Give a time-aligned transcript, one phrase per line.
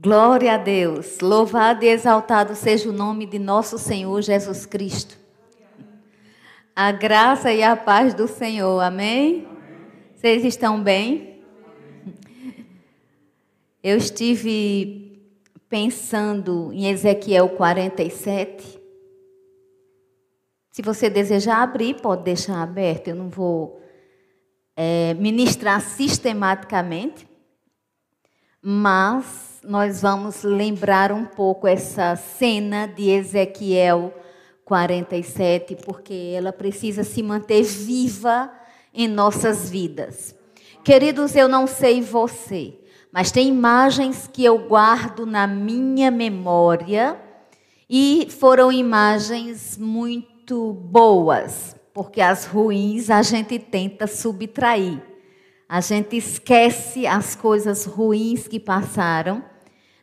[0.00, 1.18] Glória a Deus.
[1.18, 5.18] Louvado e exaltado seja o nome de nosso Senhor Jesus Cristo.
[6.74, 8.78] A graça e a paz do Senhor.
[8.78, 9.48] Amém?
[10.14, 11.42] Vocês estão bem?
[13.82, 15.20] Eu estive
[15.68, 18.78] pensando em Ezequiel 47.
[20.70, 23.08] Se você desejar abrir, pode deixar aberto.
[23.08, 23.82] Eu não vou
[24.76, 27.28] é, ministrar sistematicamente,
[28.62, 34.12] mas nós vamos lembrar um pouco essa cena de Ezequiel
[34.64, 38.52] 47, porque ela precisa se manter viva
[38.92, 40.34] em nossas vidas.
[40.84, 42.78] Queridos, eu não sei você,
[43.12, 47.18] mas tem imagens que eu guardo na minha memória
[47.88, 55.07] e foram imagens muito boas, porque as ruins a gente tenta subtrair.
[55.68, 59.44] A gente esquece as coisas ruins que passaram,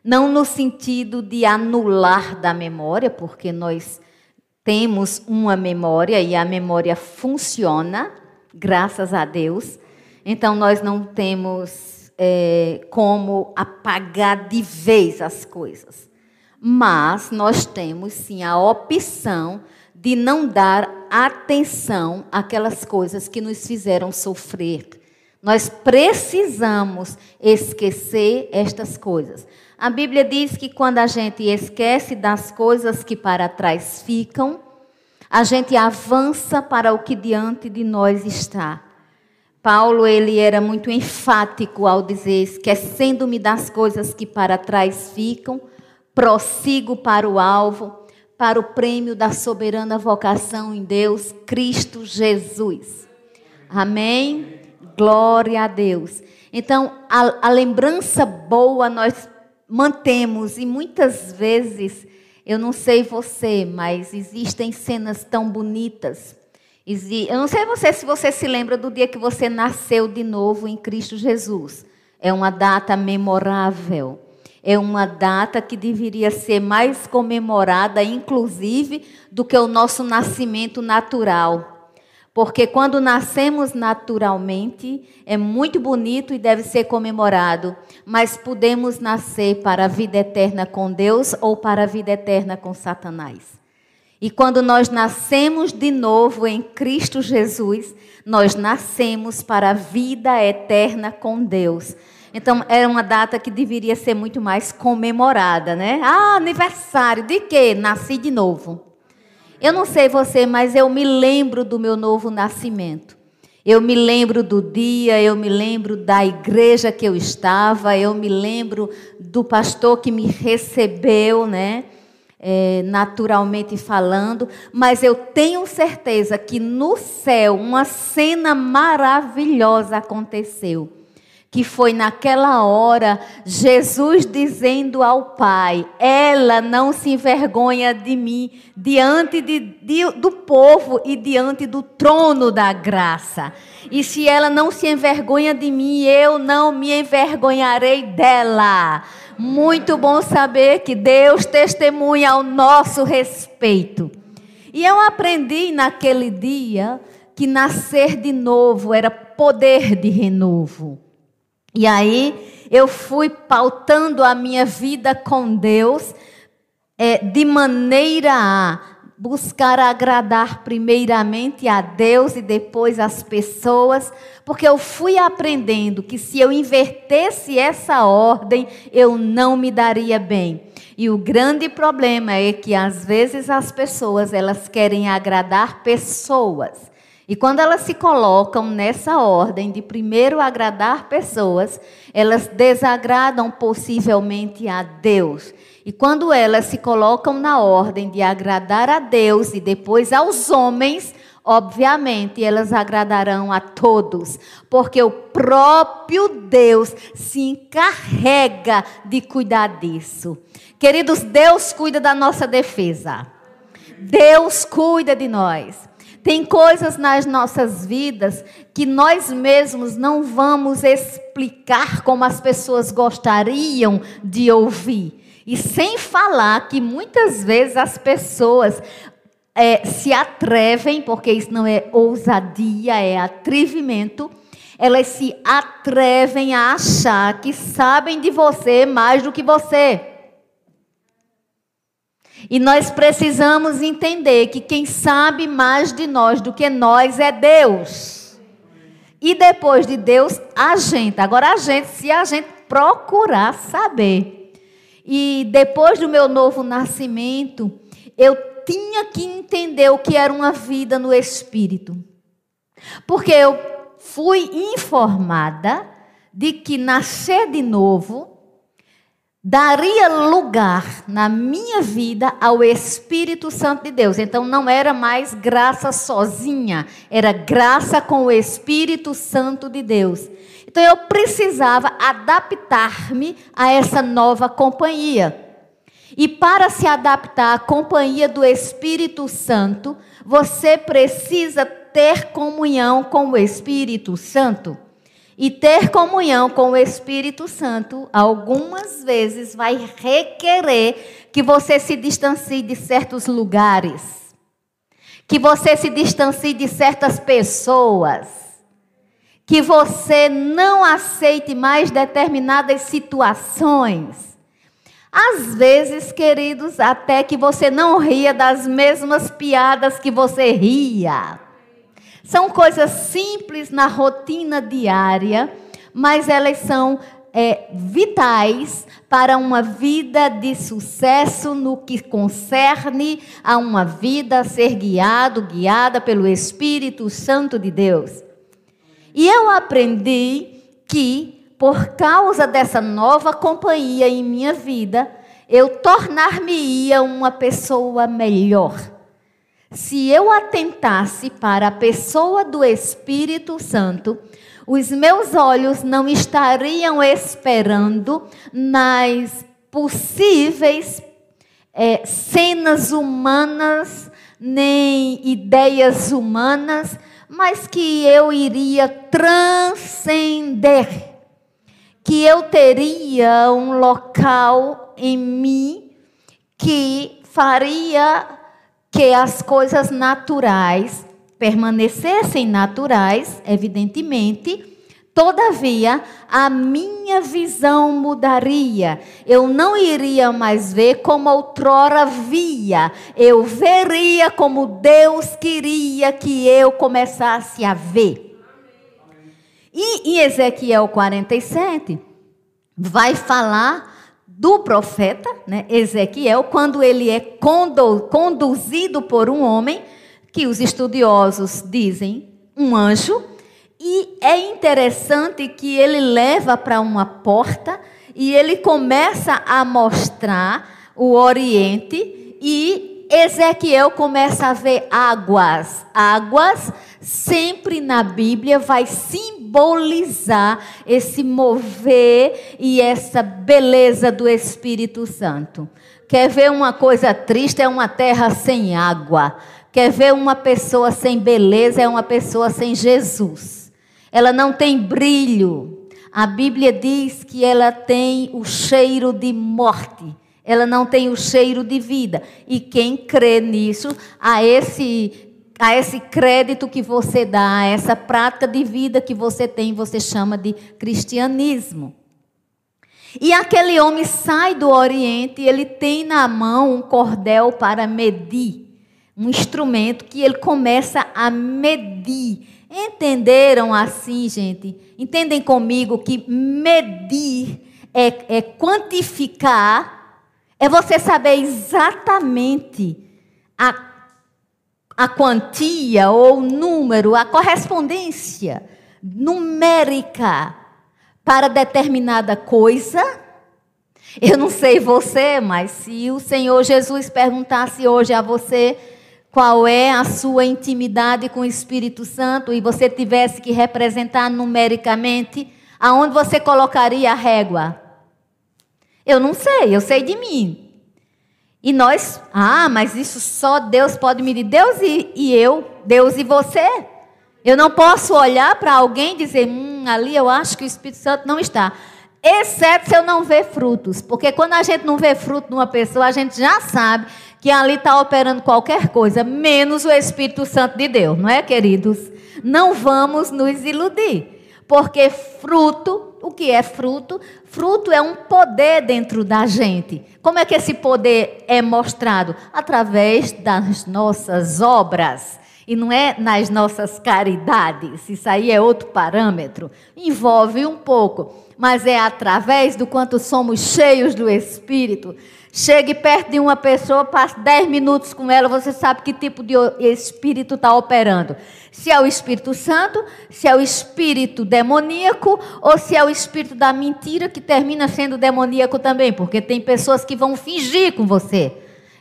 [0.04, 4.00] não no sentido de anular da memória, porque nós
[4.62, 8.12] temos uma memória e a memória funciona,
[8.54, 9.76] graças a Deus.
[10.24, 16.08] Então nós não temos é, como apagar de vez as coisas.
[16.60, 24.12] Mas nós temos sim a opção de não dar atenção àquelas coisas que nos fizeram
[24.12, 25.05] sofrer
[25.46, 29.46] nós precisamos esquecer estas coisas.
[29.78, 34.58] A Bíblia diz que quando a gente esquece das coisas que para trás ficam,
[35.30, 38.82] a gente avança para o que diante de nós está.
[39.62, 45.60] Paulo ele era muito enfático ao dizer: esquecendo-me das coisas que para trás ficam,
[46.12, 47.96] prossigo para o alvo,
[48.36, 53.06] para o prêmio da soberana vocação em Deus, Cristo Jesus.
[53.68, 54.65] Amém.
[54.96, 56.22] Glória a Deus.
[56.52, 59.28] Então, a, a lembrança boa nós
[59.68, 62.06] mantemos e muitas vezes,
[62.46, 66.36] eu não sei você, mas existem cenas tão bonitas.
[66.86, 70.68] Eu não sei você se você se lembra do dia que você nasceu de novo
[70.68, 71.84] em Cristo Jesus.
[72.20, 74.20] É uma data memorável.
[74.62, 81.75] É uma data que deveria ser mais comemorada, inclusive, do que o nosso nascimento natural.
[82.36, 87.74] Porque quando nascemos naturalmente, é muito bonito e deve ser comemorado,
[88.04, 92.74] mas podemos nascer para a vida eterna com Deus ou para a vida eterna com
[92.74, 93.58] Satanás.
[94.20, 101.10] E quando nós nascemos de novo em Cristo Jesus, nós nascemos para a vida eterna
[101.10, 101.96] com Deus.
[102.34, 106.00] Então, era uma data que deveria ser muito mais comemorada, né?
[106.02, 107.74] Ah, aniversário de quê?
[107.74, 108.86] Nasci de novo.
[109.60, 113.16] Eu não sei você, mas eu me lembro do meu novo nascimento.
[113.64, 118.28] Eu me lembro do dia, eu me lembro da igreja que eu estava, eu me
[118.28, 121.84] lembro do pastor que me recebeu, né?
[122.38, 130.95] É, naturalmente falando, mas eu tenho certeza que no céu uma cena maravilhosa aconteceu
[131.56, 139.40] que foi naquela hora Jesus dizendo ao Pai: Ela não se envergonha de mim diante
[139.40, 143.54] de, de, do povo e diante do trono da graça.
[143.90, 149.02] E se ela não se envergonha de mim, eu não me envergonharei dela.
[149.38, 154.10] Muito bom saber que Deus testemunha ao nosso respeito.
[154.74, 157.00] E eu aprendi naquele dia
[157.34, 161.05] que nascer de novo era poder de renovo.
[161.76, 166.14] E aí eu fui pautando a minha vida com Deus
[166.96, 168.80] é, de maneira a
[169.18, 174.10] buscar agradar primeiramente a Deus e depois as pessoas,
[174.42, 180.68] porque eu fui aprendendo que se eu invertesse essa ordem, eu não me daria bem.
[180.96, 186.95] E o grande problema é que às vezes as pessoas, elas querem agradar pessoas
[187.28, 191.80] e quando elas se colocam nessa ordem de primeiro agradar pessoas,
[192.14, 195.52] elas desagradam possivelmente a Deus.
[195.84, 201.12] E quando elas se colocam na ordem de agradar a Deus e depois aos homens,
[201.44, 204.38] obviamente elas agradarão a todos,
[204.70, 210.38] porque o próprio Deus se encarrega de cuidar disso.
[210.78, 213.26] Queridos, Deus cuida da nossa defesa.
[213.98, 215.88] Deus cuida de nós.
[216.26, 218.44] Tem coisas nas nossas vidas
[218.74, 225.22] que nós mesmos não vamos explicar como as pessoas gostariam de ouvir.
[225.46, 228.82] E sem falar que muitas vezes as pessoas
[229.54, 234.28] é, se atrevem, porque isso não é ousadia, é atrevimento,
[234.76, 240.15] elas se atrevem a achar que sabem de você mais do que você.
[242.50, 248.38] E nós precisamos entender que quem sabe mais de nós do que nós é Deus.
[249.20, 251.20] E depois de Deus, a gente.
[251.20, 254.52] Agora, a gente, se a gente procurar saber.
[255.04, 257.72] E depois do meu novo nascimento,
[258.16, 258.36] eu
[258.66, 261.96] tinha que entender o que era uma vida no Espírito.
[263.06, 263.58] Porque eu
[263.98, 265.88] fui informada
[266.32, 268.35] de que nascer de novo
[269.48, 274.18] daria lugar na minha vida ao Espírito Santo de Deus.
[274.18, 280.28] Então não era mais graça sozinha, era graça com o Espírito Santo de Deus.
[280.66, 285.40] Então eu precisava adaptar-me a essa nova companhia.
[286.16, 293.36] E para se adaptar à companhia do Espírito Santo, você precisa ter comunhão com o
[293.36, 294.76] Espírito Santo.
[295.38, 302.62] E ter comunhão com o Espírito Santo, algumas vezes, vai requerer que você se distancie
[302.62, 304.34] de certos lugares,
[305.28, 308.28] que você se distancie de certas pessoas,
[309.44, 314.38] que você não aceite mais determinadas situações.
[315.12, 321.45] Às vezes, queridos, até que você não ria das mesmas piadas que você ria.
[322.26, 325.52] São coisas simples na rotina diária,
[325.94, 326.98] mas elas são
[327.32, 334.74] é, vitais para uma vida de sucesso no que concerne a uma vida a ser
[334.74, 338.24] guiado, guiada pelo Espírito Santo de Deus.
[339.14, 340.48] E eu aprendi
[340.88, 345.08] que, por causa dessa nova companhia em minha vida,
[345.48, 348.95] eu tornar-me-ia uma pessoa melhor
[349.76, 354.18] se eu atentasse para a pessoa do Espírito Santo,
[354.66, 361.02] os meus olhos não estariam esperando nas possíveis
[361.74, 366.98] é, cenas humanas, nem ideias humanas,
[367.28, 370.88] mas que eu iria transcender,
[372.02, 375.90] que eu teria um local em mim
[376.56, 378.35] que faria
[378.96, 381.04] que as coisas naturais
[381.38, 384.72] permanecessem naturais, evidentemente,
[385.16, 389.00] Todavia, a minha visão mudaria.
[389.24, 392.92] Eu não iria mais ver como outrora via.
[393.16, 398.38] Eu veria como Deus queria que eu começasse a ver.
[399.72, 401.98] E em Ezequiel 47,
[402.76, 403.95] vai falar
[404.38, 407.18] do profeta, né, Ezequiel, quando ele é
[408.10, 409.82] conduzido por um homem,
[410.30, 413.24] que os estudiosos dizem um anjo,
[413.80, 417.80] e é interessante que ele leva para uma porta
[418.14, 425.86] e ele começa a mostrar o Oriente e Ezequiel começa a ver águas.
[425.94, 429.35] Águas sempre na Bíblia vai simbolizar
[430.86, 435.68] esse mover e essa beleza do Espírito Santo.
[436.08, 437.60] Quer ver uma coisa triste?
[437.60, 439.36] É uma terra sem água.
[439.72, 441.82] Quer ver uma pessoa sem beleza?
[441.82, 443.72] É uma pessoa sem Jesus.
[444.12, 445.88] Ela não tem brilho.
[446.12, 450.16] A Bíblia diz que ela tem o cheiro de morte.
[450.44, 452.22] Ela não tem o cheiro de vida.
[452.46, 453.88] E quem crê nisso,
[454.20, 455.25] a esse
[455.58, 459.98] a esse crédito que você dá, a essa prática de vida que você tem, você
[459.98, 461.94] chama de cristianismo.
[463.20, 468.66] E aquele homem sai do Oriente ele tem na mão um cordel para medir,
[469.16, 472.46] um instrumento que ele começa a medir.
[472.70, 474.76] Entenderam assim, gente?
[474.98, 477.60] Entendem comigo que medir
[477.94, 480.20] é, é quantificar,
[480.60, 482.98] é você saber exatamente
[483.56, 483.95] a
[484.96, 488.62] a quantia ou número, a correspondência
[489.02, 490.54] numérica
[491.24, 493.02] para determinada coisa.
[494.20, 498.78] Eu não sei você, mas se o Senhor Jesus perguntasse hoje a você
[499.30, 505.52] qual é a sua intimidade com o Espírito Santo e você tivesse que representar numericamente,
[505.78, 507.78] aonde você colocaria a régua?
[509.04, 510.65] Eu não sei, eu sei de mim.
[511.62, 514.44] E nós, ah, mas isso só Deus pode medir.
[514.44, 516.68] Deus e, e eu, Deus e você.
[517.44, 520.98] Eu não posso olhar para alguém e dizer, hum, ali eu acho que o Espírito
[520.98, 521.72] Santo não está.
[522.22, 524.02] Exceto se eu não ver frutos.
[524.02, 527.06] Porque quando a gente não vê fruto numa pessoa, a gente já sabe
[527.40, 532.10] que ali está operando qualquer coisa, menos o Espírito Santo de Deus, não é, queridos?
[532.42, 534.36] Não vamos nos iludir.
[534.66, 537.20] Porque fruto, o que é fruto?
[537.44, 540.04] Fruto é um poder dentro da gente.
[540.20, 542.34] Como é que esse poder é mostrado?
[542.52, 545.38] Através das nossas obras.
[545.66, 549.68] E não é nas nossas caridades, isso aí é outro parâmetro.
[549.96, 555.16] Envolve um pouco, mas é através do quanto somos cheios do Espírito.
[555.58, 559.54] Chegue perto de uma pessoa, passe 10 minutos com ela, você sabe que tipo de
[559.80, 561.34] espírito está operando.
[561.72, 566.54] Se é o Espírito Santo, se é o espírito demoníaco, ou se é o espírito
[566.54, 571.50] da mentira que termina sendo demoníaco também, porque tem pessoas que vão fingir com você.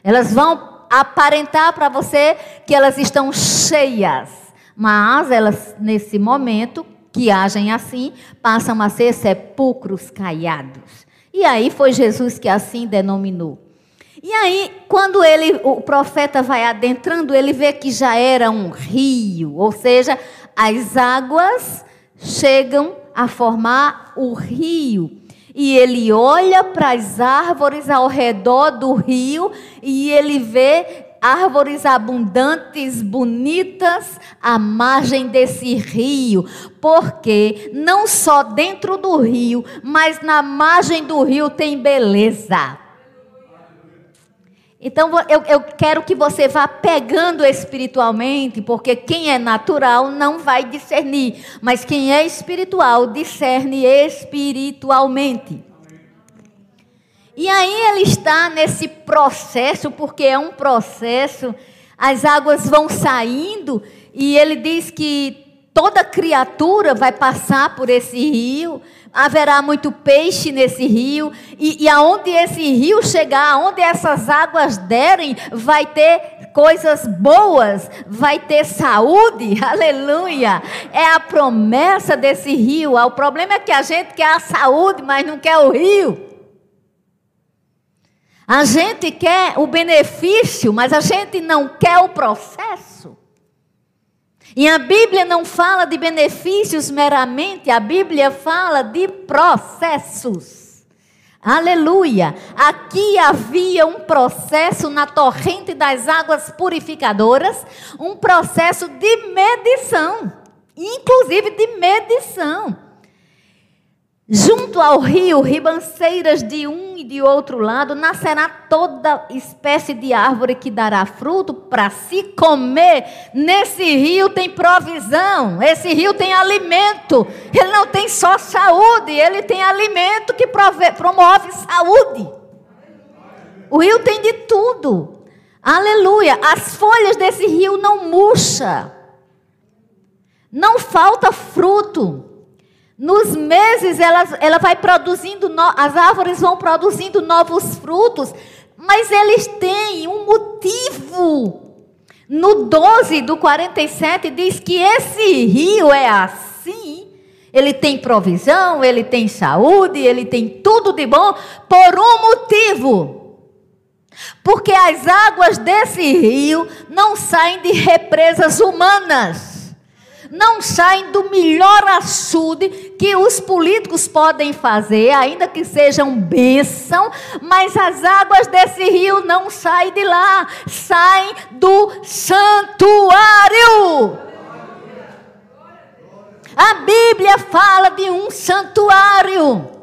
[0.04, 4.30] Elas vão aparentar para você que elas estão cheias,
[4.76, 11.06] mas elas, nesse momento, que agem assim, passam a ser sepulcros caiados.
[11.34, 13.60] E aí foi Jesus que assim denominou.
[14.22, 19.56] E aí, quando ele, o profeta vai adentrando, ele vê que já era um rio,
[19.56, 20.18] ou seja,
[20.56, 21.86] as águas
[22.18, 25.25] chegam a formar o rio
[25.56, 33.02] e ele olha para as árvores ao redor do rio e ele vê árvores abundantes,
[33.02, 36.46] bonitas, à margem desse rio,
[36.80, 42.85] porque não só dentro do rio, mas na margem do rio tem beleza.
[44.88, 50.64] Então eu, eu, quero que você vá pegando espiritualmente, porque quem é natural não vai
[50.64, 55.60] discernir, mas quem é espiritual discerne espiritualmente.
[57.36, 61.56] E aí ele está nesse processo, porque é um processo,
[61.98, 63.82] as águas vão saindo,
[64.14, 65.45] e ele diz que
[65.76, 72.30] toda criatura vai passar por esse rio, haverá muito peixe nesse rio, e, e aonde
[72.30, 80.64] esse rio chegar, aonde essas águas derem, vai ter coisas boas, vai ter saúde, aleluia.
[80.94, 82.96] É a promessa desse rio.
[82.96, 86.26] O problema é que a gente quer a saúde, mas não quer o rio.
[88.48, 93.25] A gente quer o benefício, mas a gente não quer o processo.
[94.56, 100.86] E a Bíblia não fala de benefícios meramente, a Bíblia fala de processos.
[101.42, 102.34] Aleluia!
[102.56, 107.66] Aqui havia um processo na torrente das águas purificadoras,
[108.00, 110.32] um processo de medição,
[110.76, 112.85] inclusive de medição.
[114.28, 120.56] Junto ao rio, ribanceiras de um e de outro lado, nascerá toda espécie de árvore
[120.56, 123.06] que dará fruto para se comer.
[123.36, 127.28] Nesse rio tem provisão, esse rio tem alimento.
[127.54, 132.28] Ele não tem só saúde, ele tem alimento que prove, promove saúde.
[133.70, 135.24] O rio tem de tudo.
[135.62, 136.40] Aleluia.
[136.52, 138.92] As folhas desse rio não murcham.
[140.52, 142.25] Não falta fruto.
[142.98, 148.34] Nos meses ela, ela vai produzindo, no, as árvores vão produzindo novos frutos,
[148.78, 151.62] mas eles têm um motivo.
[152.28, 157.10] No 12 do 47 diz que esse rio é assim.
[157.52, 161.36] Ele tem provisão, ele tem saúde, ele tem tudo de bom
[161.68, 163.40] por um motivo.
[164.42, 169.55] Porque as águas desse rio não saem de represas humanas
[170.32, 177.76] não saem do melhor açude que os políticos podem fazer, ainda que sejam bênção, mas
[177.76, 183.06] as águas desse rio não saem de lá, saem do santuário.
[186.56, 189.76] A Bíblia fala de um santuário.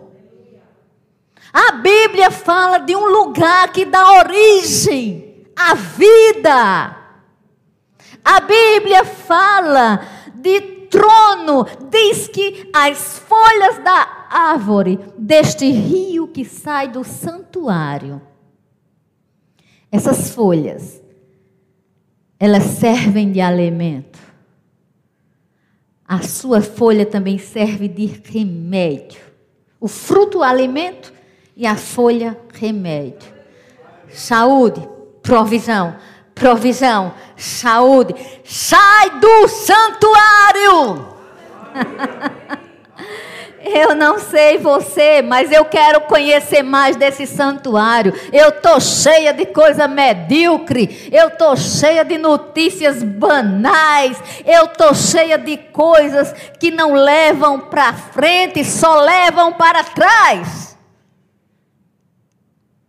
[1.53, 6.97] A Bíblia fala de um lugar que dá origem à vida.
[8.25, 10.01] A Bíblia fala
[10.43, 18.21] de trono, diz que as folhas da árvore deste rio que sai do santuário,
[19.91, 21.03] essas folhas,
[22.39, 24.19] elas servem de alimento.
[26.05, 29.21] A sua folha também serve de remédio.
[29.81, 31.13] O fruto, alimento,
[31.57, 33.33] e a folha, remédio.
[34.09, 34.87] Saúde,
[35.23, 35.97] provisão
[36.35, 38.15] provisão, saúde.
[38.45, 41.09] Sai do santuário.
[43.65, 48.13] Eu não sei você, mas eu quero conhecer mais desse santuário.
[48.33, 51.09] Eu tô cheia de coisa medíocre.
[51.13, 54.21] Eu tô cheia de notícias banais.
[54.45, 60.77] Eu tô cheia de coisas que não levam para frente, só levam para trás.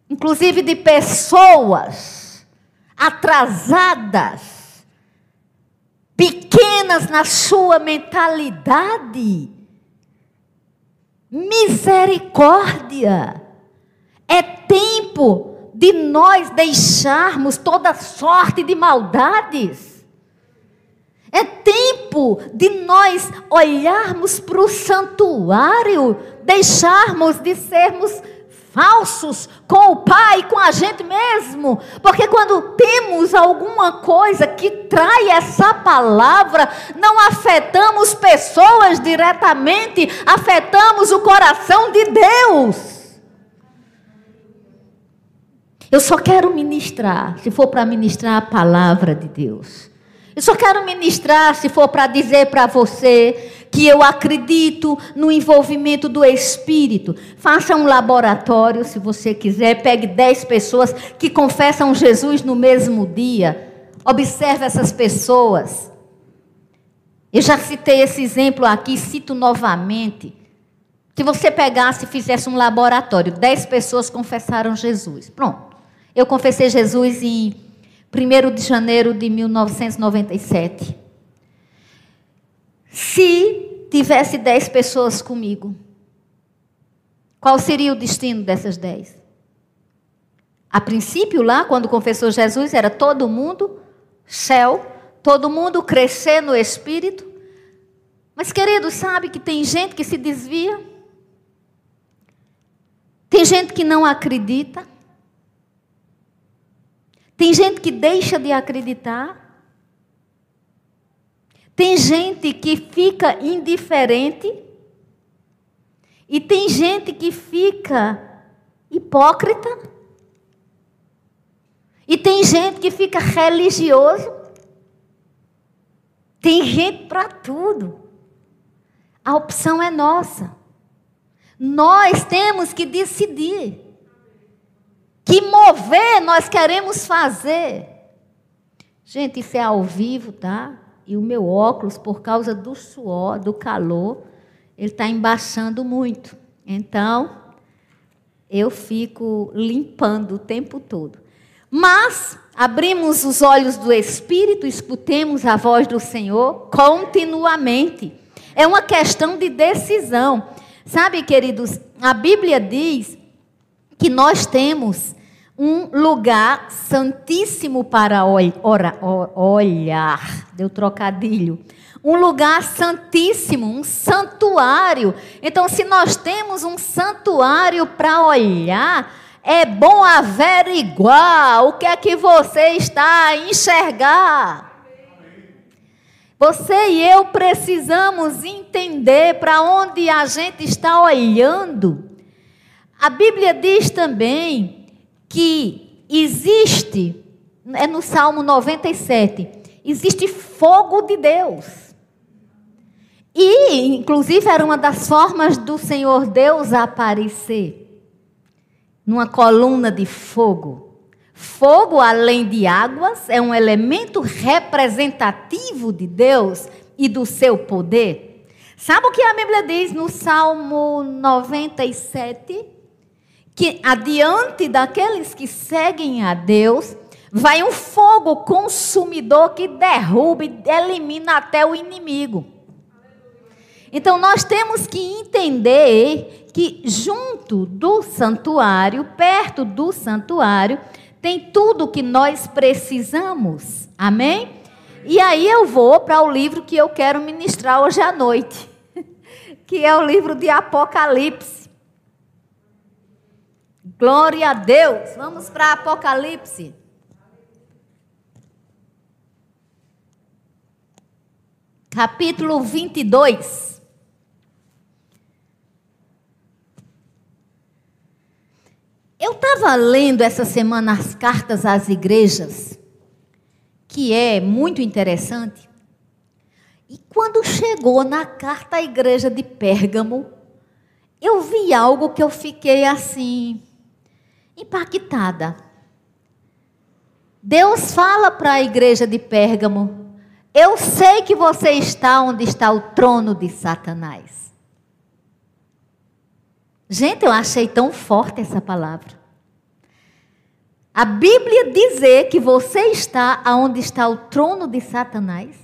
[0.09, 2.22] Inclusive de pessoas
[2.97, 4.85] atrasadas,
[6.15, 9.51] pequenas na sua mentalidade.
[11.29, 13.41] Misericórdia.
[14.27, 20.05] É tempo de nós deixarmos toda sorte de maldades.
[21.31, 28.21] É tempo de nós olharmos para o santuário, deixarmos de sermos
[28.73, 31.79] falsos com o Pai, com a gente mesmo.
[32.01, 41.19] Porque quando temos alguma coisa que trai essa palavra, não afetamos pessoas diretamente, afetamos o
[41.19, 43.21] coração de Deus.
[45.91, 49.91] Eu só quero ministrar, se for para ministrar a palavra de Deus.
[50.35, 56.07] Eu só quero ministrar se for para dizer para você que eu acredito no envolvimento
[56.07, 57.15] do Espírito.
[57.37, 63.73] Faça um laboratório, se você quiser, pegue 10 pessoas que confessam Jesus no mesmo dia.
[64.05, 65.91] Observe essas pessoas.
[67.33, 70.35] Eu já citei esse exemplo aqui, cito novamente.
[71.15, 75.31] Se você pegasse e fizesse um laboratório, 10 pessoas confessaram Jesus.
[75.31, 75.75] Pronto.
[76.15, 77.55] Eu confessei Jesus em
[78.15, 81.02] 1 de janeiro de 1997.
[82.93, 85.75] Se tivesse dez pessoas comigo,
[87.39, 89.17] qual seria o destino dessas dez?
[90.69, 93.81] A princípio, lá, quando confessou Jesus, era todo mundo
[94.27, 94.85] céu,
[95.23, 97.25] todo mundo crescer no espírito.
[98.35, 100.79] Mas, querido, sabe que tem gente que se desvia?
[103.27, 104.87] Tem gente que não acredita?
[107.35, 109.42] Tem gente que deixa de acreditar?
[111.75, 114.63] Tem gente que fica indiferente.
[116.29, 118.43] E tem gente que fica
[118.89, 119.69] hipócrita.
[122.07, 124.31] E tem gente que fica religioso.
[126.39, 128.01] Tem gente para tudo.
[129.23, 130.55] A opção é nossa.
[131.57, 133.79] Nós temos que decidir.
[135.23, 137.87] Que mover nós queremos fazer.
[139.05, 140.82] Gente, isso é ao vivo, tá?
[141.05, 144.23] E o meu óculos, por causa do suor, do calor,
[144.77, 146.35] ele está embaixando muito.
[146.65, 147.29] Então,
[148.49, 151.19] eu fico limpando o tempo todo.
[151.69, 158.13] Mas abrimos os olhos do Espírito, escutemos a voz do Senhor continuamente.
[158.55, 160.49] É uma questão de decisão.
[160.85, 163.17] Sabe, queridos, a Bíblia diz
[163.97, 165.15] que nós temos
[165.57, 170.47] um lugar santíssimo para olhar.
[170.53, 171.63] Deu trocadilho.
[172.03, 175.13] Um lugar santíssimo, um santuário.
[175.41, 182.15] Então, se nós temos um santuário para olhar, é bom averiguar o que é que
[182.15, 184.73] você está a enxergar.
[186.37, 192.11] Você e eu precisamos entender para onde a gente está olhando.
[192.99, 194.82] A Bíblia diz também
[195.33, 197.25] que existe,
[197.73, 199.49] é no Salmo 97,
[199.83, 201.65] existe fogo de Deus.
[203.33, 207.99] E, inclusive, era uma das formas do Senhor Deus aparecer
[209.03, 210.99] numa coluna de fogo.
[211.33, 218.45] Fogo, além de águas, é um elemento representativo de Deus e do seu poder.
[218.77, 222.72] Sabe o que a Bíblia diz no Salmo 97?
[223.55, 226.95] Que adiante daqueles que seguem a Deus,
[227.31, 232.45] vai um fogo consumidor que derruba e elimina até o inimigo.
[233.91, 240.79] Então nós temos que entender que junto do santuário, perto do santuário,
[241.21, 243.87] tem tudo que nós precisamos.
[243.97, 244.49] Amém?
[245.05, 248.69] E aí eu vou para o livro que eu quero ministrar hoje à noite,
[249.65, 251.62] que é o livro de Apocalipse.
[254.03, 255.15] Glória a Deus.
[255.15, 256.75] Vamos para Apocalipse.
[261.89, 263.81] Capítulo 22.
[269.17, 272.77] Eu estava lendo essa semana as cartas às igrejas,
[273.87, 275.69] que é muito interessante.
[276.89, 280.29] E quando chegou na carta à igreja de Pérgamo,
[281.21, 283.63] eu vi algo que eu fiquei assim,
[284.57, 285.55] impactada.
[287.41, 290.17] Deus fala para a igreja de Pérgamo:
[290.53, 294.53] Eu sei que você está onde está o trono de Satanás.
[296.89, 299.19] Gente, eu achei tão forte essa palavra.
[300.93, 305.55] A Bíblia dizer que você está aonde está o trono de Satanás.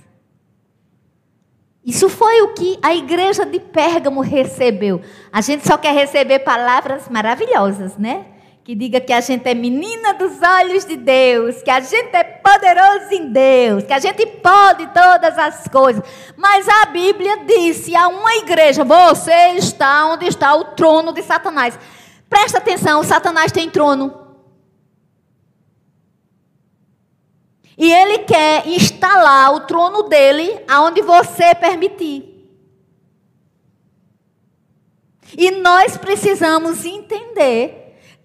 [1.84, 5.00] Isso foi o que a igreja de Pérgamo recebeu.
[5.32, 8.26] A gente só quer receber palavras maravilhosas, né?
[8.62, 12.22] Que diga que a gente é menina dos olhos de Deus, que a gente é
[12.22, 16.02] poderoso em Deus, que a gente pode todas as coisas.
[16.36, 21.78] Mas a Bíblia disse a uma igreja: você está onde está o trono de Satanás.
[22.28, 24.28] Presta atenção, Satanás tem trono.
[27.82, 32.30] E ele quer instalar o trono dele aonde você permitir.
[35.36, 37.79] E nós precisamos entender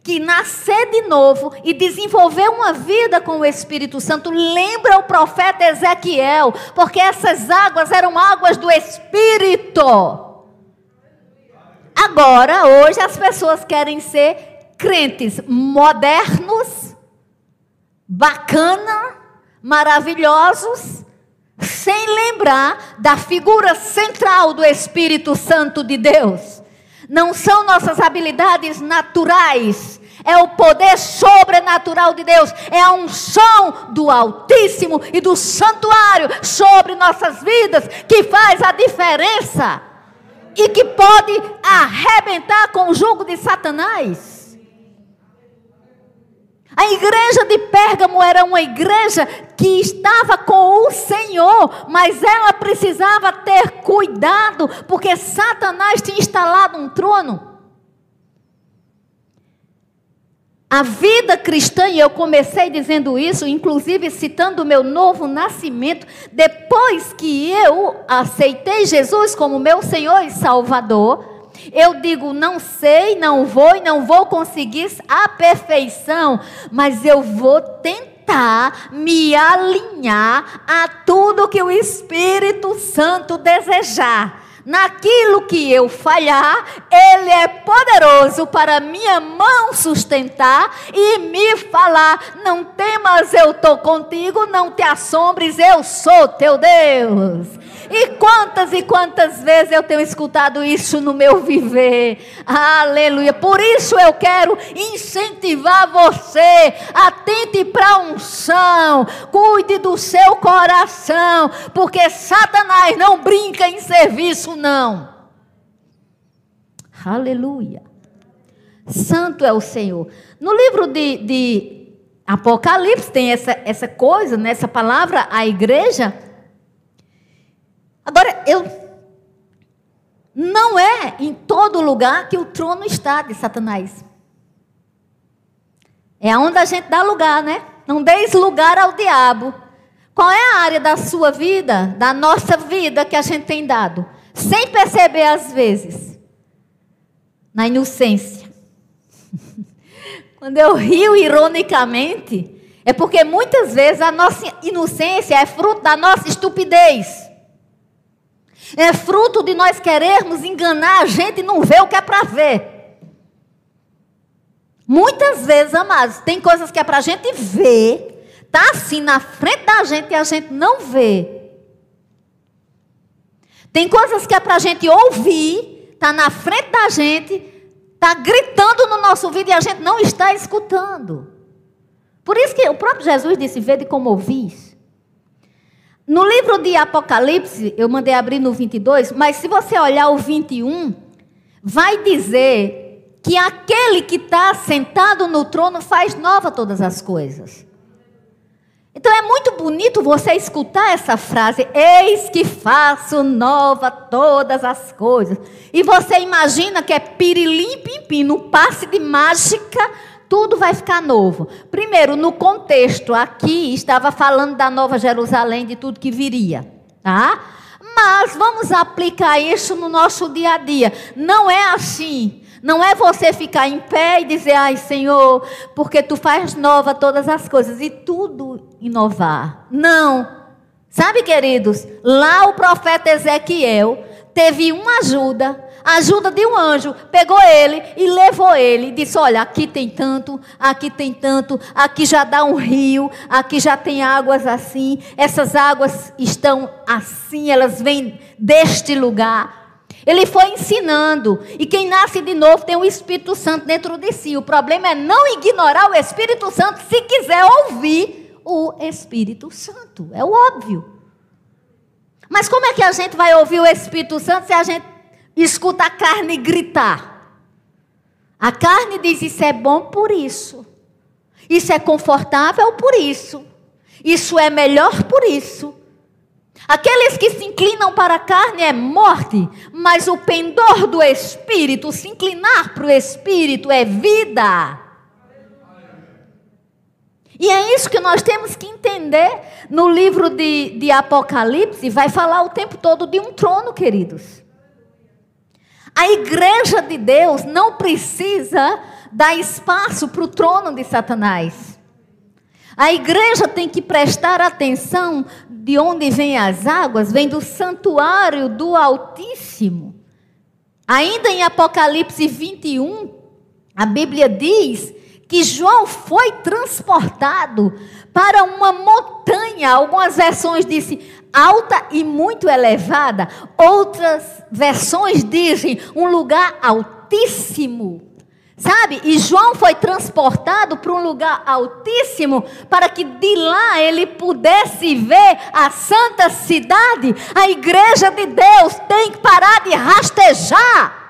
[0.05, 5.65] que nascer de novo e desenvolver uma vida com o Espírito Santo lembra o profeta
[5.65, 9.81] Ezequiel, porque essas águas eram águas do Espírito.
[11.95, 16.95] Agora, hoje, as pessoas querem ser crentes modernos,
[18.07, 19.15] bacana,
[19.59, 21.03] maravilhosos,
[21.59, 26.54] sem lembrar da figura central do Espírito Santo de Deus.
[27.09, 34.09] Não são nossas habilidades naturais, é o poder sobrenatural de Deus, é a unção do
[34.09, 39.81] Altíssimo e do Santuário sobre nossas vidas que faz a diferença
[40.55, 44.35] e que pode arrebentar com o jugo de Satanás.
[46.75, 53.31] A igreja de Pérgamo era uma igreja que estava com o Senhor, mas ela precisava
[53.31, 57.55] ter cuidado, porque Satanás tinha instalado um trono.
[60.69, 67.13] A vida cristã, e eu comecei dizendo isso, inclusive citando o meu novo nascimento, depois
[67.13, 71.35] que eu aceitei Jesus como meu Senhor e Salvador,
[71.75, 76.39] eu digo, não sei, não vou e não vou conseguir a perfeição,
[76.71, 84.45] mas eu vou tentar me alinhar a tudo que o Espírito Santo desejar.
[84.65, 92.63] Naquilo que eu falhar, Ele é poderoso para minha mão sustentar e me falar: não
[92.63, 97.47] temas, eu estou contigo, não te assombres, eu sou teu Deus.
[97.89, 102.43] E quantas e quantas vezes eu tenho escutado isso no meu viver.
[102.45, 103.34] Aleluia.
[103.34, 106.74] Por isso eu quero incentivar você.
[106.93, 109.06] Atente para a unção.
[109.32, 111.50] Cuide do seu coração.
[111.74, 115.10] Porque Satanás não brinca em serviço, não.
[117.06, 117.84] Aleluia.
[118.88, 120.08] Santo é o Senhor.
[120.39, 121.86] No livro de, de
[122.26, 126.13] Apocalipse tem essa, essa coisa, né, essa palavra, a igreja.
[128.05, 128.85] Agora, eu.
[130.35, 134.05] Não é em todo lugar que o trono está de Satanás.
[136.19, 137.65] É onde a gente dá lugar, né?
[137.87, 139.53] Não deis lugar ao diabo.
[140.13, 144.05] Qual é a área da sua vida, da nossa vida, que a gente tem dado?
[144.33, 146.17] Sem perceber às vezes.
[147.53, 148.49] Na inocência.
[150.37, 156.27] Quando eu rio ironicamente, é porque muitas vezes a nossa inocência é fruto da nossa
[156.27, 157.07] estupidez.
[158.75, 162.23] É fruto de nós querermos enganar a gente e não ver o que é para
[162.23, 162.75] ver.
[164.88, 169.65] Muitas vezes, amados, tem coisas que é para a gente ver, está assim na frente
[169.65, 171.36] da gente e a gente não vê.
[173.73, 177.43] Tem coisas que é para a gente ouvir, está na frente da gente,
[177.93, 181.34] está gritando no nosso ouvido e a gente não está escutando.
[182.23, 184.64] Por isso que o próprio Jesus disse: Vede como ouvis.
[186.07, 190.93] No livro de Apocalipse, eu mandei abrir no 22, mas se você olhar o 21,
[191.63, 197.65] vai dizer que aquele que está sentado no trono faz nova todas as coisas.
[198.93, 205.39] Então é muito bonito você escutar essa frase: Eis que faço nova todas as coisas.
[205.73, 209.91] E você imagina que é pirilim pim no passe de mágica
[210.29, 211.47] tudo vai ficar novo.
[211.69, 216.65] Primeiro, no contexto, aqui estava falando da Nova Jerusalém, de tudo que viria,
[217.01, 217.39] tá?
[217.95, 220.91] Mas vamos aplicar isso no nosso dia a dia.
[221.15, 222.41] Não é assim.
[222.61, 227.29] Não é você ficar em pé e dizer, ai Senhor, porque tu faz nova todas
[227.29, 229.67] as coisas e tudo inovar.
[229.69, 230.27] Não.
[230.89, 237.39] Sabe, queridos, lá o profeta Ezequiel teve uma ajuda a ajuda de um anjo pegou
[237.39, 238.89] ele e levou ele.
[238.89, 243.78] Disse: Olha, aqui tem tanto, aqui tem tanto, aqui já dá um rio, aqui já
[243.78, 244.98] tem águas assim.
[245.15, 249.84] Essas águas estão assim, elas vêm deste lugar.
[250.04, 251.39] Ele foi ensinando.
[251.60, 254.36] E quem nasce de novo tem o Espírito Santo dentro de si.
[254.36, 260.10] O problema é não ignorar o Espírito Santo se quiser ouvir o Espírito Santo.
[260.13, 260.93] É o óbvio.
[262.28, 264.94] Mas como é que a gente vai ouvir o Espírito Santo se a gente
[265.43, 267.15] escuta a carne gritar?
[268.39, 270.65] A carne diz: Isso é bom por isso.
[271.50, 273.45] Isso é confortável por isso.
[274.04, 275.76] Isso é melhor por isso.
[276.67, 282.08] Aqueles que se inclinam para a carne é morte, mas o pendor do espírito, se
[282.08, 284.80] inclinar para o espírito é vida.
[287.39, 292.43] E é isso que nós temos que entender no livro de, de Apocalipse, vai falar
[292.43, 294.44] o tempo todo de um trono, queridos.
[295.97, 298.79] A igreja de Deus não precisa
[299.12, 301.79] dar espaço para o trono de Satanás.
[302.75, 308.75] A igreja tem que prestar atenção de onde vêm as águas, vem do santuário do
[308.75, 309.95] Altíssimo.
[310.86, 313.15] Ainda em Apocalipse 21,
[313.73, 314.93] a Bíblia diz
[315.27, 317.73] que João foi transportado
[318.13, 319.71] para uma montanha.
[319.71, 320.99] Algumas versões dizem
[321.33, 328.01] alta e muito elevada, outras versões dizem um lugar altíssimo.
[328.57, 329.01] Sabe?
[329.03, 335.38] E João foi transportado para um lugar altíssimo para que de lá ele pudesse ver
[335.51, 337.13] a santa cidade.
[337.35, 341.04] A igreja de Deus tem que parar de rastejar.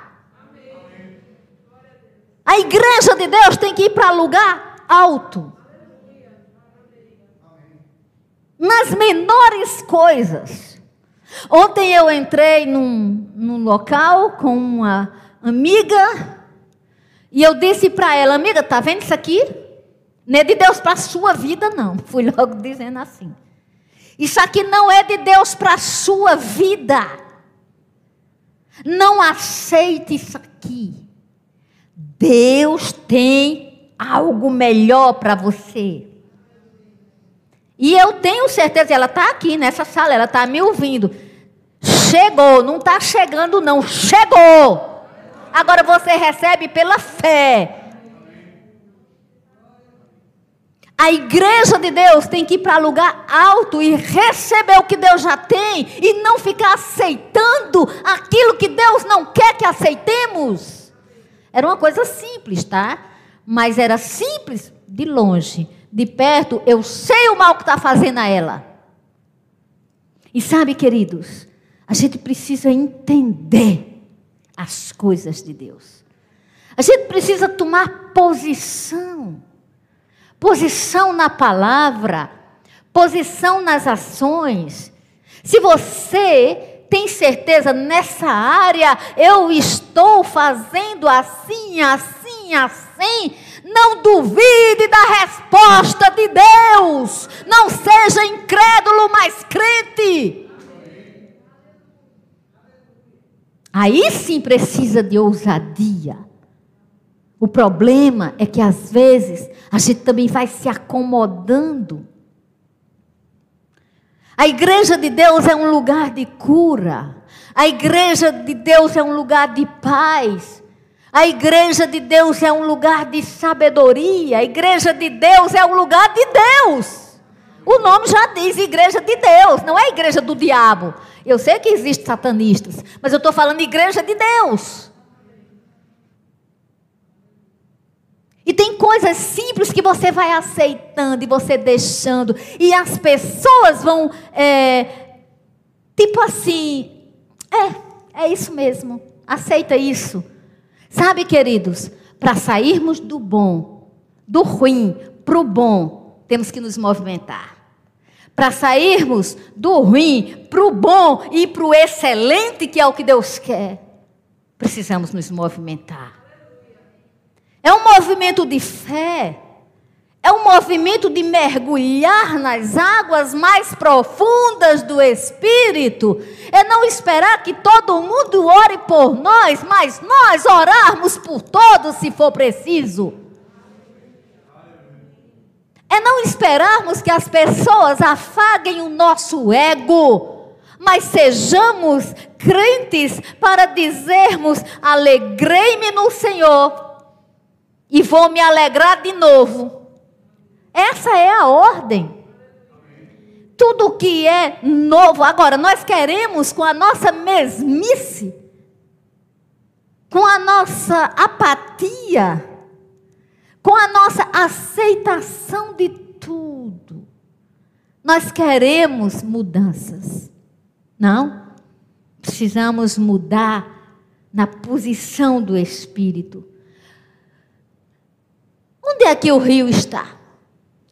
[2.46, 5.52] A igreja de Deus tem que ir para lugar alto.
[8.58, 10.80] Nas menores coisas.
[11.50, 16.38] Ontem eu entrei num, num local com uma amiga
[17.32, 19.44] e eu disse para ela, amiga, tá vendo isso aqui?
[20.26, 21.98] Não é de Deus para a sua vida, não.
[22.06, 23.36] Fui logo dizendo assim.
[24.18, 27.00] Isso aqui não é de Deus para a sua vida.
[28.86, 31.05] Não aceite isso aqui.
[32.28, 36.08] Deus tem algo melhor para você.
[37.78, 41.14] E eu tenho certeza, ela está aqui nessa sala, ela está me ouvindo.
[41.82, 45.06] Chegou, não está chegando, não, chegou.
[45.54, 47.82] Agora você recebe pela fé.
[50.98, 55.22] A igreja de Deus tem que ir para lugar alto e receber o que Deus
[55.22, 60.75] já tem e não ficar aceitando aquilo que Deus não quer que aceitemos.
[61.56, 63.12] Era uma coisa simples, tá?
[63.46, 65.70] Mas era simples de longe.
[65.90, 68.66] De perto, eu sei o mal que está fazendo a ela.
[70.34, 71.48] E sabe, queridos,
[71.88, 74.04] a gente precisa entender
[74.58, 76.04] as coisas de Deus.
[76.76, 79.42] A gente precisa tomar posição.
[80.38, 82.30] Posição na palavra,
[82.92, 84.92] posição nas ações.
[85.42, 93.34] Se você tem certeza nessa área eu estou fazendo assim, assim, assim.
[93.64, 97.30] Não duvide da resposta de Deus.
[97.48, 100.48] Não seja incrédulo, mas crente.
[103.74, 106.18] Aí sim precisa de ousadia.
[107.40, 112.08] O problema é que às vezes a gente também vai se acomodando
[114.38, 117.16] a igreja de Deus é um lugar de cura.
[117.54, 120.62] A igreja de Deus é um lugar de paz.
[121.12, 124.40] A igreja de Deus é um lugar de sabedoria.
[124.40, 127.06] A igreja de Deus é um lugar de Deus.
[127.66, 130.94] O nome já diz igreja de Deus, não é igreja do diabo.
[131.26, 134.92] Eu sei que existem satanistas, mas eu estou falando igreja de Deus.
[138.46, 142.36] E tem coisas simples que você vai aceitando e você deixando.
[142.60, 144.86] E as pessoas vão, é,
[145.96, 147.10] tipo assim,
[147.52, 149.02] é, é isso mesmo.
[149.26, 150.24] Aceita isso.
[150.90, 153.92] Sabe, queridos, para sairmos do bom,
[154.28, 157.56] do ruim para o bom, temos que nos movimentar.
[158.36, 163.04] Para sairmos do ruim para o bom e para o excelente, que é o que
[163.04, 163.82] Deus quer,
[164.58, 166.25] precisamos nos movimentar.
[167.66, 169.40] É um movimento de fé.
[170.22, 176.22] É um movimento de mergulhar nas águas mais profundas do Espírito.
[176.52, 182.12] É não esperar que todo mundo ore por nós, mas nós orarmos por todos se
[182.12, 183.16] for preciso.
[185.90, 194.60] É não esperarmos que as pessoas afaguem o nosso ego, mas sejamos crentes para dizermos:
[194.84, 196.86] alegrei-me no Senhor
[197.90, 199.88] e vou me alegrar de novo.
[200.74, 202.26] Essa é a ordem.
[203.58, 205.24] Tudo que é novo.
[205.24, 208.36] Agora, nós queremos, com a nossa mesmice,
[210.10, 212.44] com a nossa apatia,
[213.64, 217.08] com a nossa aceitação de tudo,
[218.04, 220.30] nós queremos mudanças.
[221.00, 221.46] Não.
[222.22, 223.76] Precisamos mudar
[224.34, 226.55] na posição do Espírito.
[228.86, 230.16] Onde é que o rio está?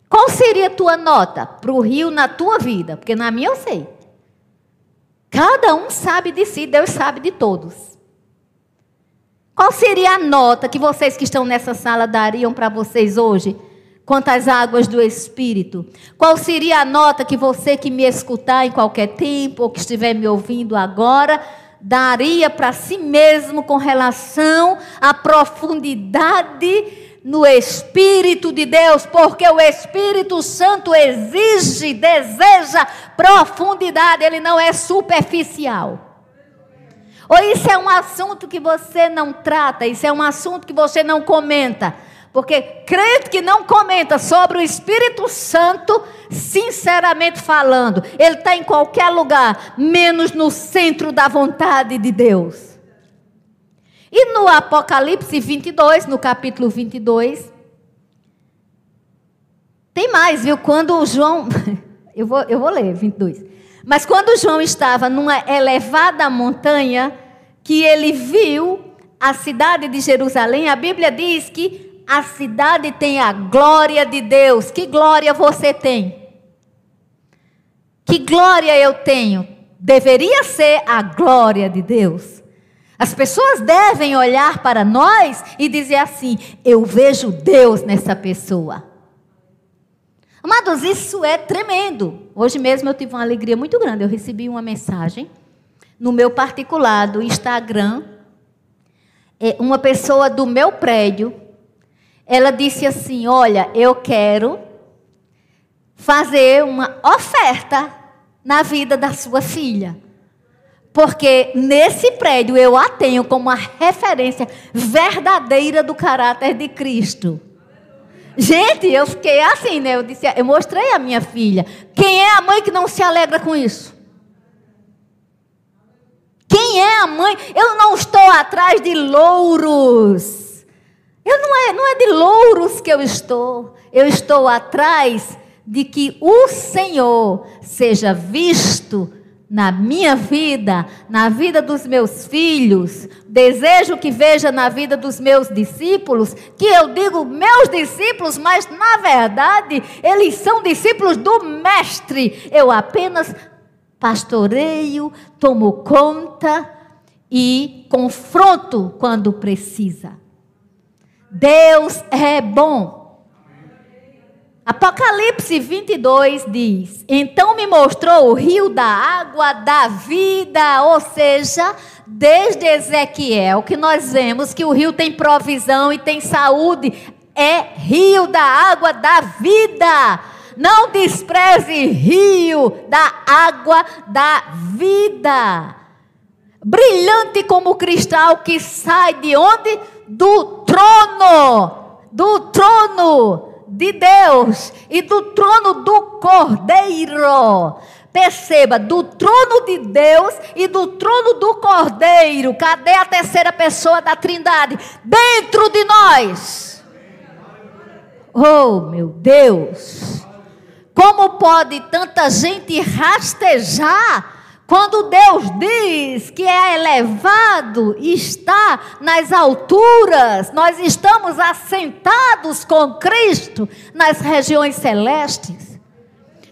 [0.10, 2.98] Qual seria a tua nota para o rio na tua vida?
[2.98, 3.88] Porque na minha eu sei.
[5.30, 7.98] Cada um sabe de si, Deus sabe de todos.
[9.56, 13.56] Qual seria a nota que vocês que estão nessa sala dariam para vocês hoje?
[14.06, 15.86] Quanto às águas do Espírito?
[16.18, 20.14] Qual seria a nota que você que me escutar em qualquer tempo, ou que estiver
[20.14, 21.42] me ouvindo agora,
[21.80, 30.42] daria para si mesmo com relação à profundidade no Espírito de Deus, porque o Espírito
[30.42, 36.14] Santo exige, deseja profundidade, ele não é superficial.
[37.30, 41.02] Ou isso é um assunto que você não trata, isso é um assunto que você
[41.02, 41.96] não comenta.
[42.34, 49.10] Porque crente que não comenta sobre o Espírito Santo, sinceramente falando, ele está em qualquer
[49.10, 52.73] lugar, menos no centro da vontade de Deus.
[54.16, 57.52] E no Apocalipse 22, no capítulo 22,
[59.92, 60.56] tem mais, viu?
[60.56, 61.48] Quando João.
[62.16, 63.44] Eu vou, eu vou ler 22.
[63.84, 67.12] Mas quando João estava numa elevada montanha,
[67.64, 68.80] que ele viu
[69.20, 74.70] a cidade de Jerusalém, a Bíblia diz que a cidade tem a glória de Deus.
[74.70, 76.30] Que glória você tem?
[78.06, 79.48] Que glória eu tenho?
[79.80, 82.43] Deveria ser a glória de Deus.
[82.98, 88.84] As pessoas devem olhar para nós e dizer assim: eu vejo Deus nessa pessoa.
[90.42, 92.28] Amados, isso é tremendo.
[92.36, 94.04] Hoje mesmo eu tive uma alegria muito grande.
[94.04, 95.32] Eu recebi uma mensagem
[96.00, 98.04] no meu particular do Instagram.
[99.40, 101.34] É, uma pessoa do meu prédio,
[102.26, 104.60] ela disse assim: Olha, eu quero
[105.96, 107.92] fazer uma oferta
[108.44, 109.98] na vida da sua filha.
[110.94, 117.42] Porque nesse prédio eu a tenho como a referência verdadeira do caráter de Cristo.
[118.38, 119.96] Gente, eu fiquei assim, né?
[119.96, 121.66] Eu disse, eu mostrei a minha filha.
[121.96, 123.94] Quem é a mãe que não se alegra com isso?
[126.48, 127.36] Quem é a mãe?
[127.56, 130.64] Eu não estou atrás de louros.
[131.26, 133.74] Eu não é, não é de louros que eu estou.
[133.92, 139.12] Eu estou atrás de que o Senhor seja visto
[139.54, 145.48] na minha vida, na vida dos meus filhos, desejo que veja na vida dos meus
[145.48, 152.50] discípulos, que eu digo meus discípulos, mas na verdade eles são discípulos do Mestre.
[152.52, 153.36] Eu apenas
[154.00, 156.68] pastoreio, tomo conta
[157.30, 160.14] e confronto quando precisa.
[161.30, 163.03] Deus é bom.
[164.66, 171.76] Apocalipse 22 diz: Então me mostrou o rio da água da vida, ou seja,
[172.08, 176.94] desde Ezequiel, que nós vemos que o rio tem provisão e tem saúde,
[177.36, 180.22] é rio da água da vida.
[180.56, 184.44] Não despreze rio da água da
[184.78, 185.76] vida.
[186.64, 189.78] Brilhante como cristal que sai de onde?
[190.08, 192.00] Do trono.
[192.14, 197.78] Do trono de Deus e do trono do Cordeiro.
[198.12, 202.54] Perceba, do trono de Deus e do trono do Cordeiro.
[202.56, 204.78] Cadê a terceira pessoa da Trindade?
[205.04, 206.84] Dentro de nós.
[208.32, 210.24] Oh, meu Deus.
[210.94, 214.33] Como pode tanta gente rastejar
[214.74, 224.20] quando Deus diz que é elevado está nas alturas, nós estamos assentados com Cristo nas
[224.20, 225.80] regiões celestes.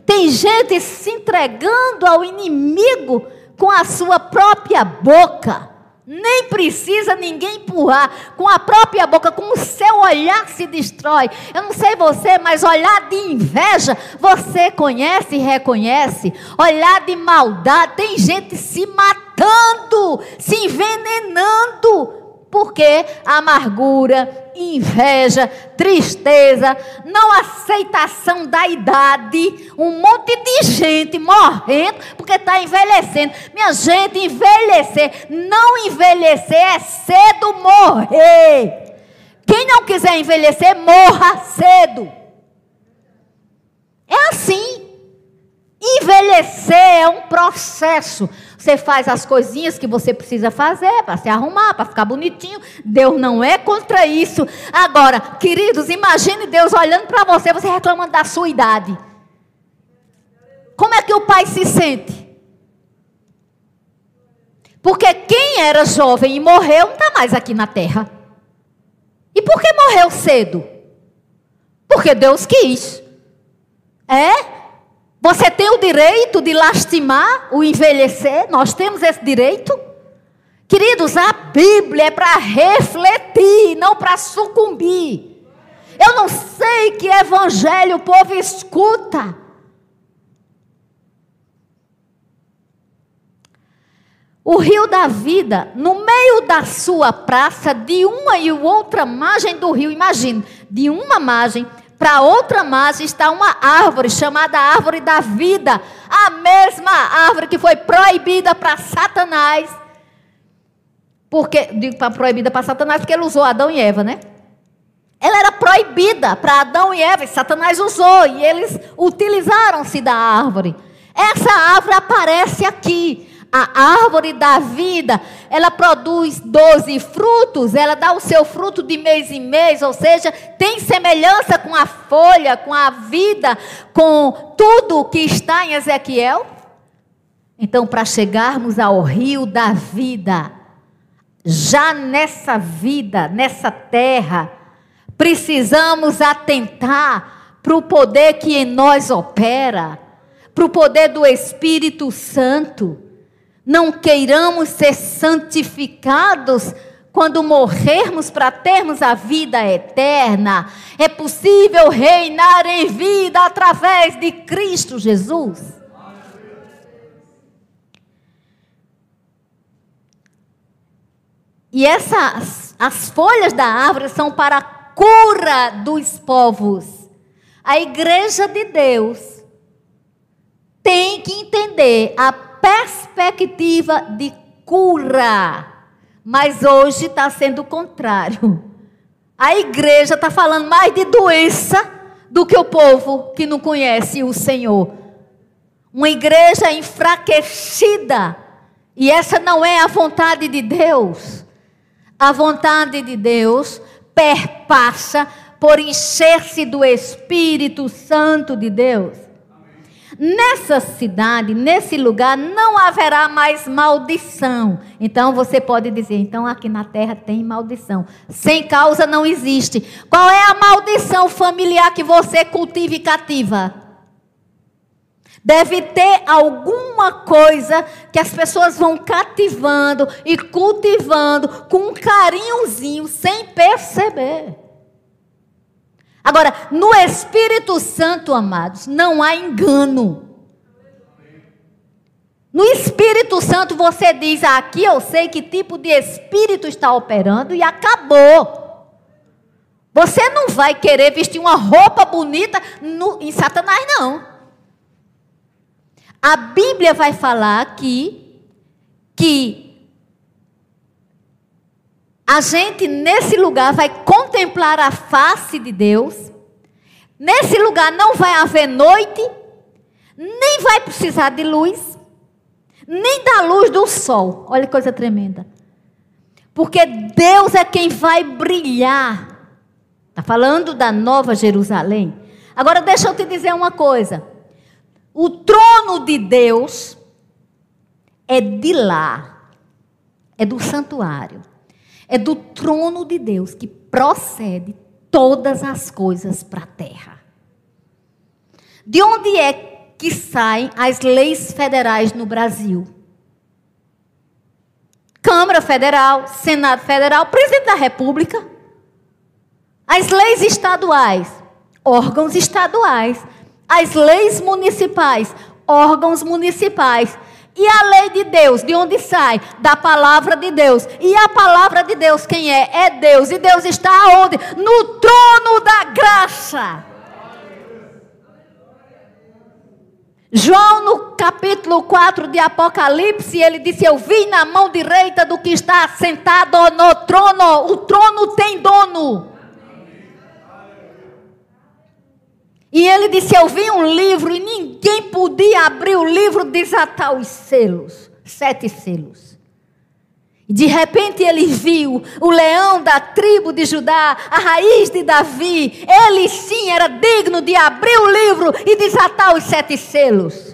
[0.06, 3.26] Tem gente se entregando ao inimigo
[3.58, 5.71] com a sua própria boca.
[6.14, 8.34] Nem precisa ninguém empurrar.
[8.36, 11.30] Com a própria boca, com o seu olhar se destrói.
[11.54, 16.34] Eu não sei você, mas olhar de inveja, você conhece e reconhece.
[16.58, 22.21] Olhar de maldade, tem gente se matando, se envenenando
[22.52, 25.48] porque amargura, inveja,
[25.78, 33.34] tristeza, não aceitação da idade, um monte de gente morrendo porque está envelhecendo.
[33.54, 38.96] Minha gente, envelhecer, não envelhecer é cedo morrer.
[39.48, 42.12] Quem não quiser envelhecer, morra cedo.
[44.08, 44.81] É assim.
[46.02, 48.30] Envelhecer é um processo.
[48.58, 52.60] Você faz as coisinhas que você precisa fazer para se arrumar, para ficar bonitinho.
[52.84, 54.48] Deus não é contra isso.
[54.74, 58.98] Agora, queridos, imagine Deus olhando para você, você reclamando da sua idade.
[60.76, 62.28] Como é que o pai se sente?
[64.82, 68.10] Porque quem era jovem e morreu não está mais aqui na terra.
[69.36, 70.68] E por que morreu cedo?
[71.88, 73.02] Porque Deus quis.
[74.08, 74.61] É?
[75.22, 78.50] Você tem o direito de lastimar o envelhecer?
[78.50, 79.80] Nós temos esse direito?
[80.68, 85.46] Queridos, a Bíblia é para refletir, não para sucumbir.
[86.04, 89.38] Eu não sei que evangelho o povo escuta.
[94.44, 99.72] O rio da vida, no meio da sua praça, de uma e outra margem do
[99.72, 101.68] rio, imagine, de uma margem
[102.02, 105.80] para outra margem está uma árvore chamada árvore da vida,
[106.10, 106.92] a mesma
[107.28, 109.70] árvore que foi proibida para Satanás.
[111.30, 114.20] Porque digo para proibida para Satanás porque ele usou Adão e Eva, né?
[115.20, 120.76] Ela era proibida para Adão e Eva, e Satanás usou e eles utilizaram-se da árvore.
[121.14, 123.70] Essa árvore aparece aqui a
[124.04, 129.42] árvore da vida, ela produz 12 frutos, ela dá o seu fruto de mês em
[129.42, 133.58] mês, ou seja, tem semelhança com a folha, com a vida,
[133.94, 136.48] com tudo que está em Ezequiel.
[137.60, 140.52] Então, para chegarmos ao rio da vida,
[141.44, 144.50] já nessa vida, nessa terra,
[145.18, 150.00] precisamos atentar para o poder que em nós opera,
[150.56, 153.11] para o poder do Espírito Santo
[153.66, 156.74] não queiramos ser santificados
[157.12, 160.72] quando morrermos para termos a vida eterna.
[160.98, 165.82] É possível reinar em vida através de Cristo Jesus.
[171.74, 176.84] E essas as folhas da árvore são para a cura dos povos.
[177.64, 179.20] A igreja de Deus
[180.82, 183.01] tem que entender a perspectiva
[184.18, 184.34] de
[184.66, 185.68] cura.
[186.24, 188.64] Mas hoje está sendo o contrário.
[189.38, 191.90] A igreja está falando mais de doença
[192.30, 194.92] do que o povo que não conhece o Senhor.
[195.94, 198.38] Uma igreja enfraquecida.
[198.96, 201.44] E essa não é a vontade de Deus.
[202.20, 203.82] A vontade de Deus
[204.14, 205.28] perpassa
[205.60, 209.18] por encher-se do Espírito Santo de Deus.
[210.24, 214.80] Nessa cidade, nesse lugar, não haverá mais maldição.
[215.00, 218.06] Então você pode dizer: então aqui na terra tem maldição.
[218.30, 219.82] Sem causa não existe.
[220.08, 223.74] Qual é a maldição familiar que você cultiva e cativa?
[225.44, 233.48] Deve ter alguma coisa que as pessoas vão cativando e cultivando com um carinhozinho, sem
[233.48, 234.31] perceber.
[236.32, 240.30] Agora, no Espírito Santo, amados, não há engano.
[242.54, 247.62] No Espírito Santo você diz: aqui eu sei que tipo de espírito está operando e
[247.62, 248.62] acabou.
[249.94, 254.26] Você não vai querer vestir uma roupa bonita no, em Satanás, não.
[256.22, 258.42] A Bíblia vai falar aqui
[259.18, 259.61] que
[262.32, 266.32] a gente nesse lugar vai contemplar a face de Deus.
[267.20, 269.22] Nesse lugar não vai haver noite,
[270.16, 272.00] nem vai precisar de luz,
[272.88, 274.46] nem da luz do sol.
[274.48, 275.46] Olha que coisa tremenda.
[276.54, 279.50] Porque Deus é quem vai brilhar.
[280.08, 282.18] Está falando da nova Jerusalém.
[282.56, 284.26] Agora deixa eu te dizer uma coisa.
[285.14, 286.98] O trono de Deus
[288.26, 289.50] é de lá,
[290.38, 291.51] é do santuário.
[292.12, 294.76] É do trono de Deus que procede
[295.10, 297.22] todas as coisas para a terra.
[298.86, 302.86] De onde é que saem as leis federais no Brasil?
[305.22, 308.46] Câmara Federal, Senado Federal, Presidente da República.
[309.88, 311.32] As leis estaduais,
[311.86, 313.24] órgãos estaduais.
[313.70, 315.34] As leis municipais,
[315.66, 317.18] órgãos municipais.
[317.56, 319.42] E a lei de Deus, de onde sai?
[319.60, 320.88] Da palavra de Deus.
[321.00, 322.70] E a palavra de Deus, quem é?
[322.72, 323.30] É Deus.
[323.30, 324.38] E Deus está aonde?
[324.56, 326.86] No trono da graça.
[330.34, 335.50] João, no capítulo 4 de Apocalipse, ele disse: Eu vi na mão direita do que
[335.50, 337.66] está sentado no trono.
[337.66, 339.30] O trono tem dono.
[342.72, 347.28] E ele disse: Eu vi um livro e ninguém podia abrir o livro, desatar os
[347.28, 349.38] selos sete selos.
[350.50, 355.86] De repente ele viu o leão da tribo de Judá, a raiz de Davi.
[355.88, 360.51] Ele sim era digno de abrir o livro e desatar os sete selos.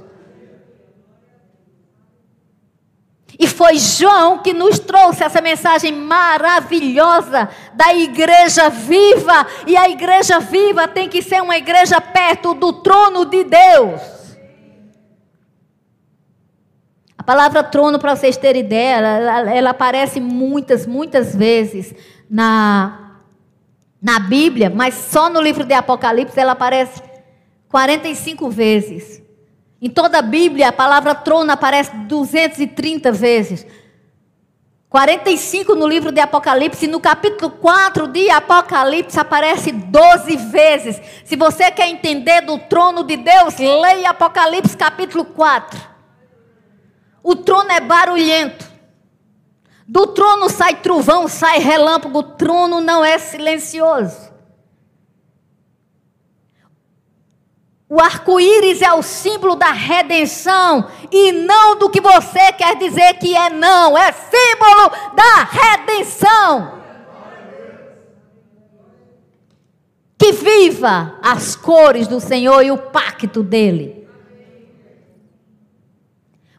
[3.40, 9.46] E foi João que nos trouxe essa mensagem maravilhosa da igreja viva.
[9.68, 14.02] E a igreja viva tem que ser uma igreja perto do trono de Deus.
[17.16, 21.94] A palavra trono, para vocês terem ideia, ela, ela aparece muitas, muitas vezes
[22.28, 23.20] na,
[24.02, 27.04] na Bíblia, mas só no livro de Apocalipse ela aparece
[27.70, 29.27] 45 vezes.
[29.82, 33.66] Em toda a Bíblia, a palavra trono aparece 230 vezes.
[34.90, 41.02] 45 no livro de Apocalipse, no capítulo 4 de Apocalipse aparece 12 vezes.
[41.26, 45.80] Se você quer entender do trono de Deus, leia Apocalipse capítulo 4.
[47.22, 48.66] O trono é barulhento.
[49.86, 54.27] Do trono sai trovão, sai relâmpago, o trono não é silencioso.
[57.90, 63.34] O arco-íris é o símbolo da redenção e não do que você quer dizer que
[63.34, 66.82] é não, é símbolo da redenção.
[70.20, 74.06] Que viva as cores do Senhor e o pacto dele.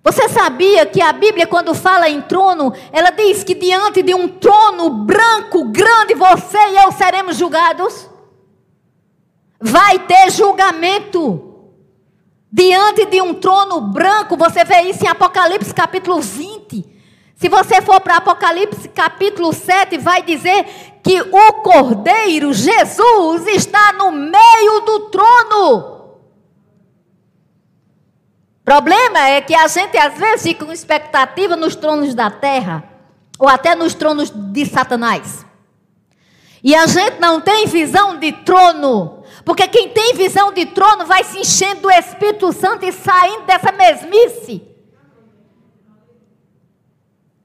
[0.03, 4.27] Você sabia que a Bíblia, quando fala em trono, ela diz que diante de um
[4.27, 8.08] trono branco, grande, você e eu seremos julgados?
[9.61, 11.45] Vai ter julgamento.
[12.51, 16.99] Diante de um trono branco, você vê isso em Apocalipse capítulo 20.
[17.35, 20.65] Se você for para Apocalipse capítulo 7, vai dizer
[21.03, 25.99] que o Cordeiro, Jesus, está no meio do trono.
[28.65, 32.85] Problema é que a gente às vezes fica com expectativa nos tronos da terra,
[33.39, 35.47] ou até nos tronos de Satanás.
[36.63, 39.18] E a gente não tem visão de trono
[39.49, 43.73] porque quem tem visão de trono vai se enchendo do Espírito Santo e saindo dessa
[43.73, 44.61] mesmice.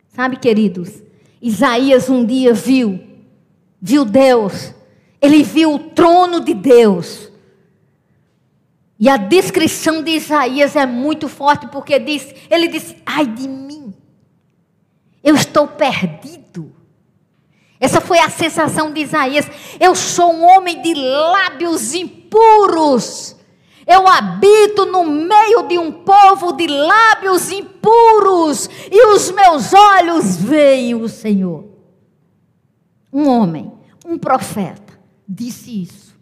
[0.09, 1.01] Sabe, queridos,
[1.41, 3.01] Isaías um dia viu,
[3.81, 4.73] viu Deus,
[5.21, 7.31] ele viu o trono de Deus.
[8.99, 13.93] E a descrição de Isaías é muito forte, porque diz, ele disse: Ai de mim,
[15.23, 16.75] eu estou perdido.
[17.84, 19.45] Essa foi a sensação de Isaías.
[19.77, 23.36] Eu sou um homem de lábios impuros.
[23.86, 30.95] Eu habito no meio de um povo de lábios impuros, e os meus olhos veem
[30.95, 31.65] o Senhor.
[33.11, 33.69] Um homem,
[34.05, 36.15] um profeta, disse isso.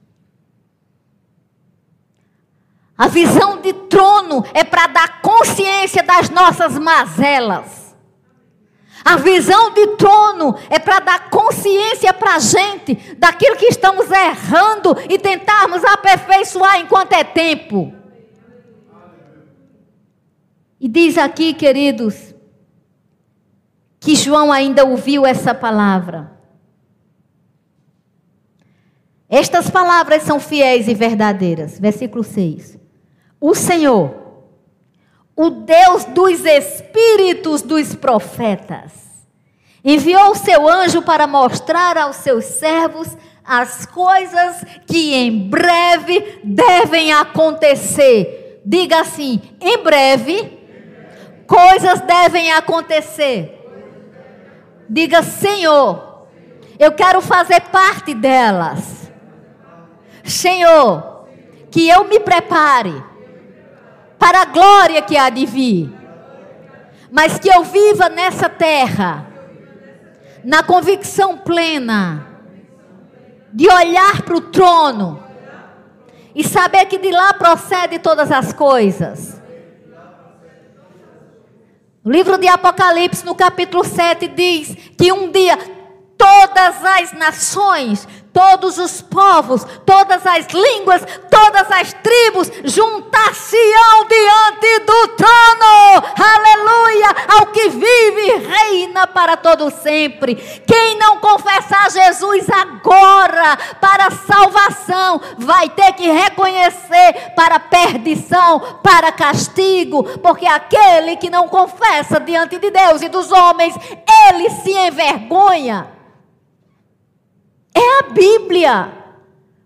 [2.98, 7.81] A visão de trono é para dar consciência das nossas mazelas.
[9.04, 14.96] A visão de trono é para dar consciência para a gente daquilo que estamos errando
[15.10, 17.94] e tentarmos aperfeiçoar enquanto é tempo.
[20.80, 22.34] E diz aqui, queridos,
[24.00, 26.40] que João ainda ouviu essa palavra.
[29.30, 31.80] Estas palavras são fiéis e verdadeiras.
[31.80, 32.78] Versículo 6.
[33.40, 34.21] O Senhor
[35.42, 38.92] o Deus dos espíritos dos profetas,
[39.84, 47.12] enviou o seu anjo para mostrar aos seus servos as coisas que em breve devem
[47.12, 48.62] acontecer.
[48.64, 50.60] Diga assim: em breve,
[51.48, 53.58] coisas devem acontecer.
[54.88, 56.28] Diga, Senhor,
[56.78, 59.12] eu quero fazer parte delas.
[60.24, 61.26] Senhor,
[61.72, 63.11] que eu me prepare
[64.22, 65.92] para a glória que há de vir.
[67.12, 69.26] Mas que eu viva nessa terra,
[70.44, 72.28] na convicção plena,
[73.52, 75.24] de olhar para o trono
[76.36, 79.42] e saber que de lá procede todas as coisas.
[82.06, 85.58] O livro de Apocalipse, no capítulo 7, diz que um dia
[86.16, 95.08] todas as nações todos os povos, todas as línguas, todas as tribos juntar-se-ão diante do
[95.10, 100.36] trono, aleluia, ao que vive e reina para todo sempre.
[100.36, 110.04] Quem não confessar Jesus agora para salvação, vai ter que reconhecer para perdição, para castigo,
[110.20, 113.76] porque aquele que não confessa diante de Deus e dos homens,
[114.28, 116.01] ele se envergonha.
[117.74, 118.92] É a Bíblia.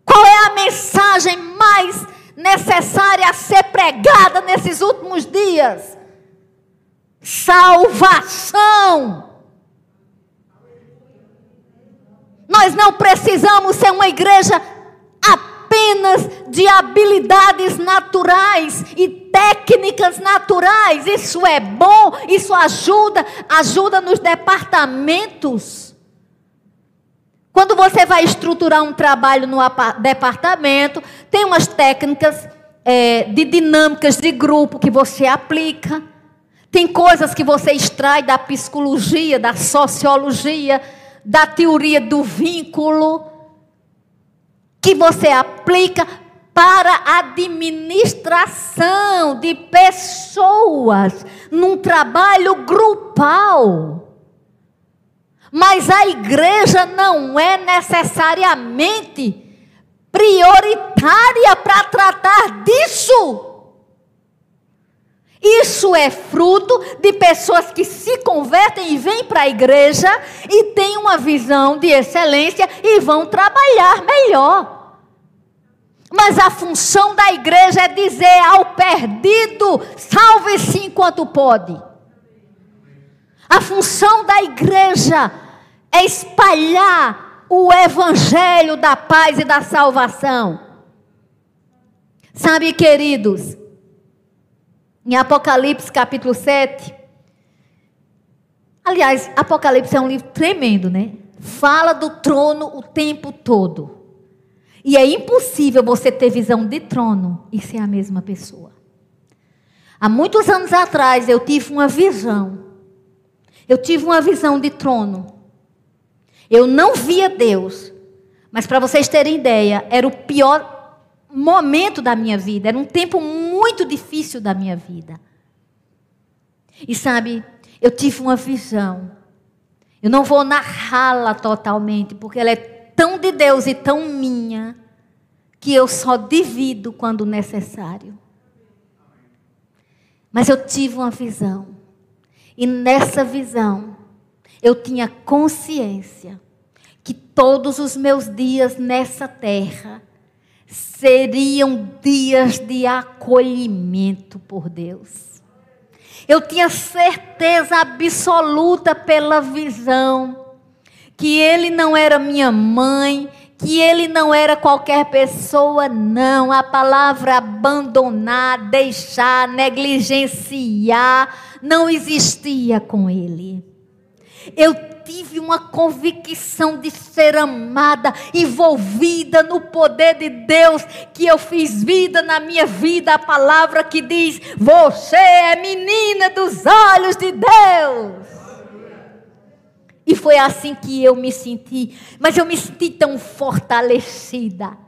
[0.05, 5.97] Qual é a mensagem mais necessária a ser pregada nesses últimos dias?
[7.21, 9.23] Salvação.
[12.47, 14.61] Nós não precisamos ser uma igreja
[15.27, 21.07] apenas de habilidades naturais e técnicas naturais.
[21.07, 25.84] Isso é bom, isso ajuda, ajuda nos departamentos.
[27.55, 29.59] Quando você vai estruturar um trabalho no
[30.01, 31.01] departamento,
[31.31, 32.49] tem umas técnicas
[32.83, 36.03] é, de dinâmicas de grupo que você aplica.
[36.69, 40.81] Tem coisas que você extrai da psicologia, da sociologia,
[41.23, 43.23] da teoria do vínculo,
[44.81, 46.05] que você aplica
[46.53, 54.04] para a administração de pessoas num trabalho grupal.
[55.57, 59.41] Mas a igreja não é necessariamente
[60.11, 63.71] prioritária para tratar disso.
[65.41, 70.09] Isso é fruto de pessoas que se convertem e vêm para a igreja
[70.49, 74.97] e têm uma visão de excelência e vão trabalhar melhor.
[76.11, 81.81] Mas a função da igreja é dizer ao perdido: salve-se enquanto pode.
[83.47, 85.44] A função da igreja
[85.95, 90.59] é espalhar o evangelho da paz e da salvação.
[92.33, 93.55] Sabe, queridos,
[95.05, 96.93] em Apocalipse capítulo 7.
[98.83, 101.13] Aliás, Apocalipse é um livro tremendo, né?
[101.39, 103.95] Fala do trono o tempo todo.
[104.83, 108.73] E é impossível você ter visão de trono e ser a mesma pessoa.
[109.99, 112.65] Há muitos anos atrás eu tive uma visão.
[113.67, 115.34] Eu tive uma visão de trono.
[116.49, 117.91] Eu não via Deus.
[118.51, 123.19] Mas para vocês terem ideia, era o pior momento da minha vida, era um tempo
[123.19, 125.19] muito difícil da minha vida.
[126.87, 127.43] E sabe,
[127.81, 129.11] eu tive uma visão.
[130.01, 134.75] Eu não vou narrá-la totalmente, porque ela é tão de Deus e tão minha,
[135.59, 138.17] que eu só divido quando necessário.
[140.31, 141.67] Mas eu tive uma visão.
[142.57, 143.94] E nessa visão,
[144.65, 146.41] eu tinha consciência
[147.03, 150.01] que todos os meus dias nessa terra
[150.65, 155.39] seriam dias de acolhimento por Deus.
[156.27, 160.47] Eu tinha certeza absoluta pela visão
[161.15, 166.51] que ele não era minha mãe, que ele não era qualquer pessoa, não.
[166.51, 173.74] A palavra abandonar, deixar, negligenciar não existia com ele.
[174.55, 174.73] Eu
[175.03, 180.83] tive uma convicção de ser amada, envolvida no poder de Deus,
[181.13, 186.65] que eu fiz vida na minha vida, a palavra que diz: Você é menina dos
[186.65, 188.25] olhos de Deus.
[190.07, 194.84] E foi assim que eu me senti, mas eu me senti tão fortalecida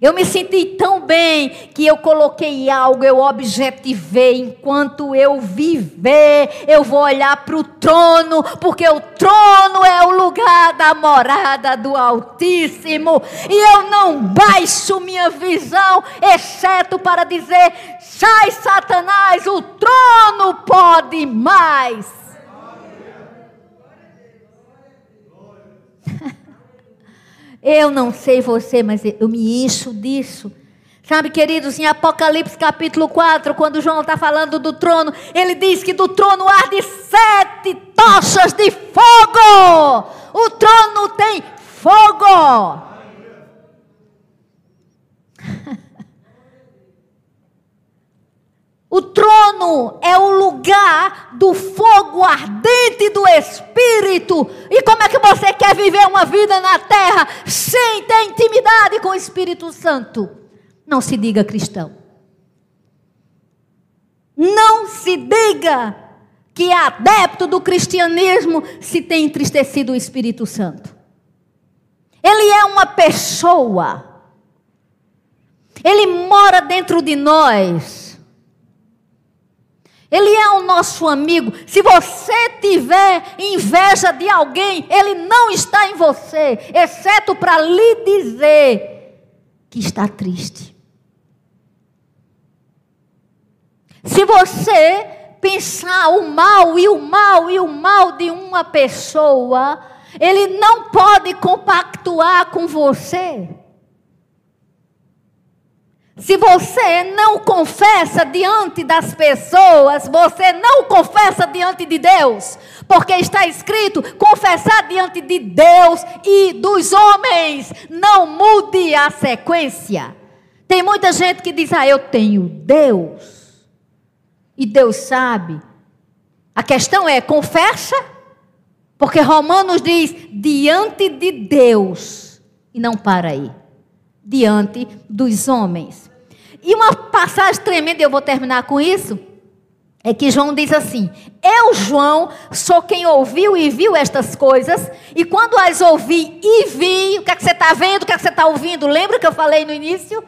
[0.00, 4.36] eu me senti tão bem que eu coloquei algo, eu objetivei.
[4.36, 10.74] Enquanto eu viver, eu vou olhar para o trono, porque o trono é o lugar
[10.74, 13.20] da morada do Altíssimo.
[13.50, 22.17] E eu não baixo minha visão, exceto para dizer: sai, Satanás, o trono pode mais.
[27.62, 30.52] Eu não sei você, mas eu me encho disso.
[31.02, 35.94] Sabe, queridos, em Apocalipse capítulo 4, quando João está falando do trono, ele diz que
[35.94, 40.08] do trono arde sete tochas de fogo.
[40.34, 41.42] O trono tem
[41.80, 42.88] fogo.
[48.90, 54.48] O trono é o lugar do fogo ardente do Espírito.
[54.70, 59.08] E como é que você quer viver uma vida na terra sem ter intimidade com
[59.08, 60.30] o Espírito Santo?
[60.86, 61.98] Não se diga cristão.
[64.34, 65.94] Não se diga
[66.54, 70.96] que é adepto do cristianismo se tem entristecido o Espírito Santo.
[72.22, 74.22] Ele é uma pessoa.
[75.84, 78.07] Ele mora dentro de nós.
[80.10, 81.52] Ele é o nosso amigo.
[81.66, 88.98] Se você tiver inveja de alguém, ele não está em você, exceto para lhe dizer
[89.68, 90.74] que está triste.
[94.04, 95.06] Se você
[95.40, 99.78] pensar o mal e o mal e o mal de uma pessoa,
[100.18, 103.48] ele não pode compactuar com você.
[106.18, 112.58] Se você não confessa diante das pessoas, você não confessa diante de Deus,
[112.88, 120.16] porque está escrito: confessar diante de Deus e dos homens, não mude a sequência.
[120.66, 123.66] Tem muita gente que diz: Ah, eu tenho Deus.
[124.56, 125.60] E Deus sabe.
[126.52, 127.96] A questão é: confessa?
[128.98, 132.42] Porque Romanos diz: diante de Deus.
[132.74, 133.50] E não para aí.
[134.24, 136.07] Diante dos homens.
[136.68, 139.18] E uma passagem tremenda, eu vou terminar com isso.
[140.04, 141.08] É que João diz assim:
[141.42, 147.18] Eu, João, sou quem ouviu e viu estas coisas, e quando as ouvi e vi,
[147.18, 148.86] o que é que você está vendo, o que é que você está ouvindo?
[148.86, 150.22] Lembra que eu falei no início?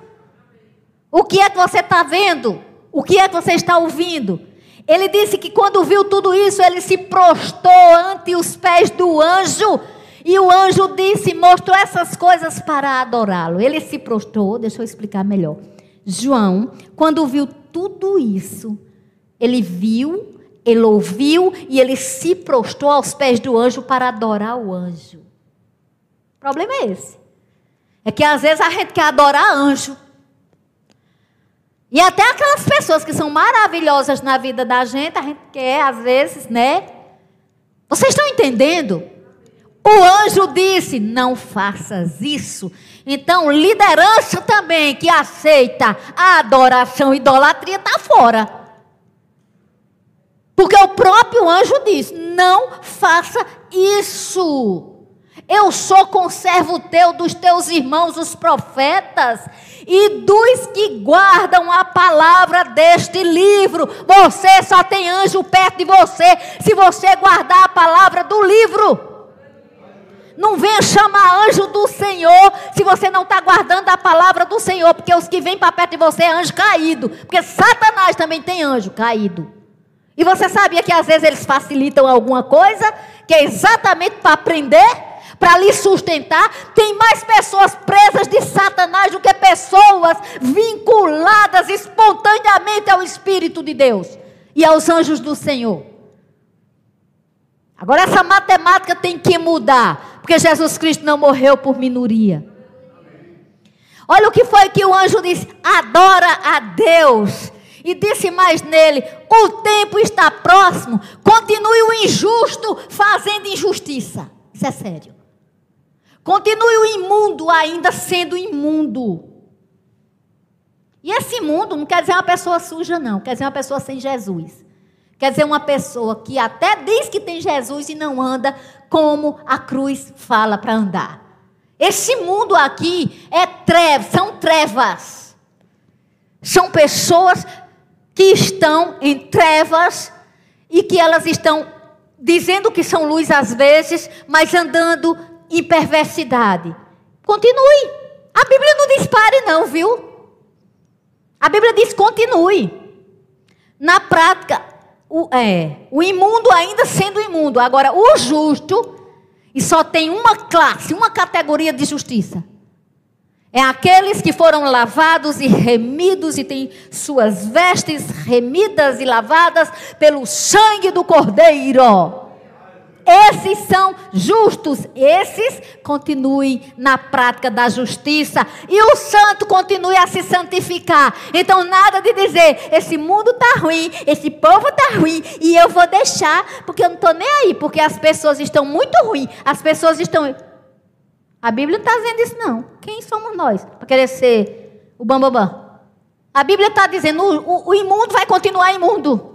[1.12, 2.58] O que é que você está vendo?
[2.90, 4.40] O que é que você está ouvindo?
[4.88, 9.78] Ele disse que quando viu tudo isso, ele se prostou ante os pés do anjo.
[10.24, 13.60] E o anjo disse, mostrou essas coisas para adorá-lo.
[13.60, 15.56] Ele se prostou, deixa eu explicar melhor.
[16.04, 18.78] João, quando viu tudo isso,
[19.38, 24.72] ele viu, ele ouviu e ele se prostou aos pés do anjo para adorar o
[24.72, 25.18] anjo.
[25.18, 27.18] O problema é esse.
[28.04, 29.96] É que às vezes a gente quer adorar anjo.
[31.92, 35.98] E até aquelas pessoas que são maravilhosas na vida da gente, a gente quer, às
[35.98, 36.86] vezes, né?
[37.88, 39.02] Vocês estão entendendo?
[39.84, 42.70] O anjo disse: não faças isso.
[43.12, 48.48] Então, liderança também que aceita a adoração e idolatria está fora.
[50.54, 54.94] Porque o próprio anjo diz: não faça isso.
[55.48, 59.40] Eu sou conservo teu dos teus irmãos, os profetas,
[59.84, 63.88] e dos que guardam a palavra deste livro.
[64.06, 69.09] Você só tem anjo perto de você se você guardar a palavra do livro.
[70.40, 74.94] Não venha chamar anjo do Senhor se você não está guardando a palavra do Senhor,
[74.94, 77.10] porque os que vêm para perto de você é anjo caído.
[77.10, 79.52] Porque Satanás também tem anjo caído.
[80.16, 82.90] E você sabia que às vezes eles facilitam alguma coisa,
[83.28, 85.10] que é exatamente para aprender?
[85.38, 86.50] para lhe sustentar.
[86.74, 94.06] Tem mais pessoas presas de Satanás do que pessoas vinculadas espontaneamente ao Espírito de Deus
[94.54, 95.90] e aos anjos do Senhor.
[97.80, 102.48] Agora, essa matemática tem que mudar, porque Jesus Cristo não morreu por minoria.
[104.06, 107.52] Olha o que foi que o anjo disse: adora a Deus.
[107.82, 114.30] E disse mais nele: o tempo está próximo, continue o injusto fazendo injustiça.
[114.54, 115.16] Isso é sério.
[116.22, 119.24] Continue o imundo ainda sendo imundo.
[121.02, 123.18] E esse imundo não quer dizer uma pessoa suja, não.
[123.18, 124.64] Quer dizer uma pessoa sem Jesus.
[125.20, 128.56] Quer dizer uma pessoa que até diz que tem Jesus e não anda
[128.88, 131.20] como a cruz fala para andar.
[131.78, 135.36] Esse mundo aqui é trevas, são trevas.
[136.40, 137.46] São pessoas
[138.14, 140.10] que estão em trevas
[140.70, 141.70] e que elas estão
[142.18, 145.18] dizendo que são luz às vezes, mas andando
[145.50, 146.74] e perversidade.
[147.26, 147.90] Continue.
[148.32, 150.02] A Bíblia não diz pare, não, viu?
[151.38, 152.72] A Bíblia diz continue.
[153.78, 154.69] Na prática,
[155.10, 157.58] o, é, o imundo ainda sendo imundo.
[157.58, 158.94] Agora, o justo,
[159.52, 162.44] e só tem uma classe, uma categoria de justiça.
[163.52, 170.24] É aqueles que foram lavados e remidos e têm suas vestes remidas e lavadas pelo
[170.24, 172.19] sangue do Cordeiro.
[173.06, 180.22] Esses são justos, esses continuem na prática da justiça e o santo continue a se
[180.22, 181.14] santificar.
[181.32, 185.86] Então, nada de dizer, esse mundo está ruim, esse povo está ruim e eu vou
[185.86, 189.98] deixar, porque eu não estou nem aí, porque as pessoas estão muito ruins, as pessoas
[189.98, 190.34] estão.
[191.42, 192.64] A Bíblia não está dizendo isso, não.
[192.80, 195.70] Quem somos nós para querer ser o bambambam?
[196.32, 199.29] A Bíblia está dizendo, o, o, o imundo vai continuar imundo.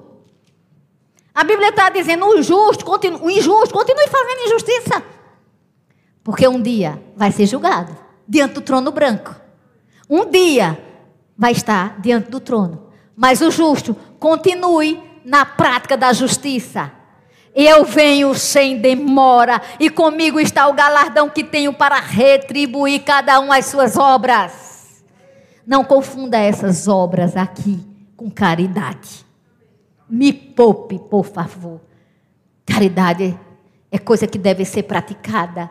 [1.35, 5.03] A Bíblia está dizendo: o justo, o injusto, continue fazendo injustiça.
[6.23, 9.35] Porque um dia vai ser julgado diante do trono branco.
[10.09, 10.79] Um dia
[11.37, 12.87] vai estar diante do trono.
[13.15, 16.91] Mas o justo continue na prática da justiça.
[17.53, 23.51] Eu venho sem demora, e comigo está o galardão que tenho para retribuir cada um
[23.51, 25.03] as suas obras.
[25.65, 27.79] Não confunda essas obras aqui
[28.17, 29.24] com caridade.
[30.09, 31.81] Me poupe, por favor.
[32.65, 33.37] Caridade
[33.91, 35.69] é coisa que deve ser praticada.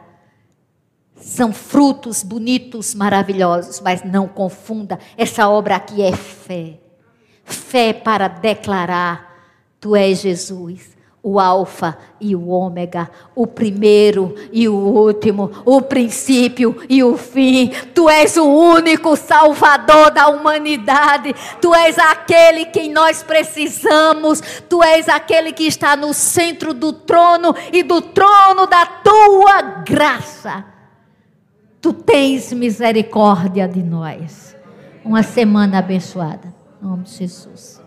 [1.16, 4.98] São frutos bonitos, maravilhosos, mas não confunda.
[5.16, 6.80] Essa obra aqui é fé.
[7.44, 9.32] Fé para declarar:
[9.80, 10.93] Tu és Jesus
[11.24, 17.72] o Alfa e o Ômega, o primeiro e o último, o princípio e o fim.
[17.94, 21.34] Tu és o único Salvador da humanidade.
[21.62, 24.42] Tu és aquele que nós precisamos.
[24.68, 30.62] Tu és aquele que está no centro do trono e do trono da tua graça.
[31.80, 34.54] Tu tens misericórdia de nós.
[35.02, 36.54] uma semana abençoada.
[36.82, 37.83] Em nome de Jesus.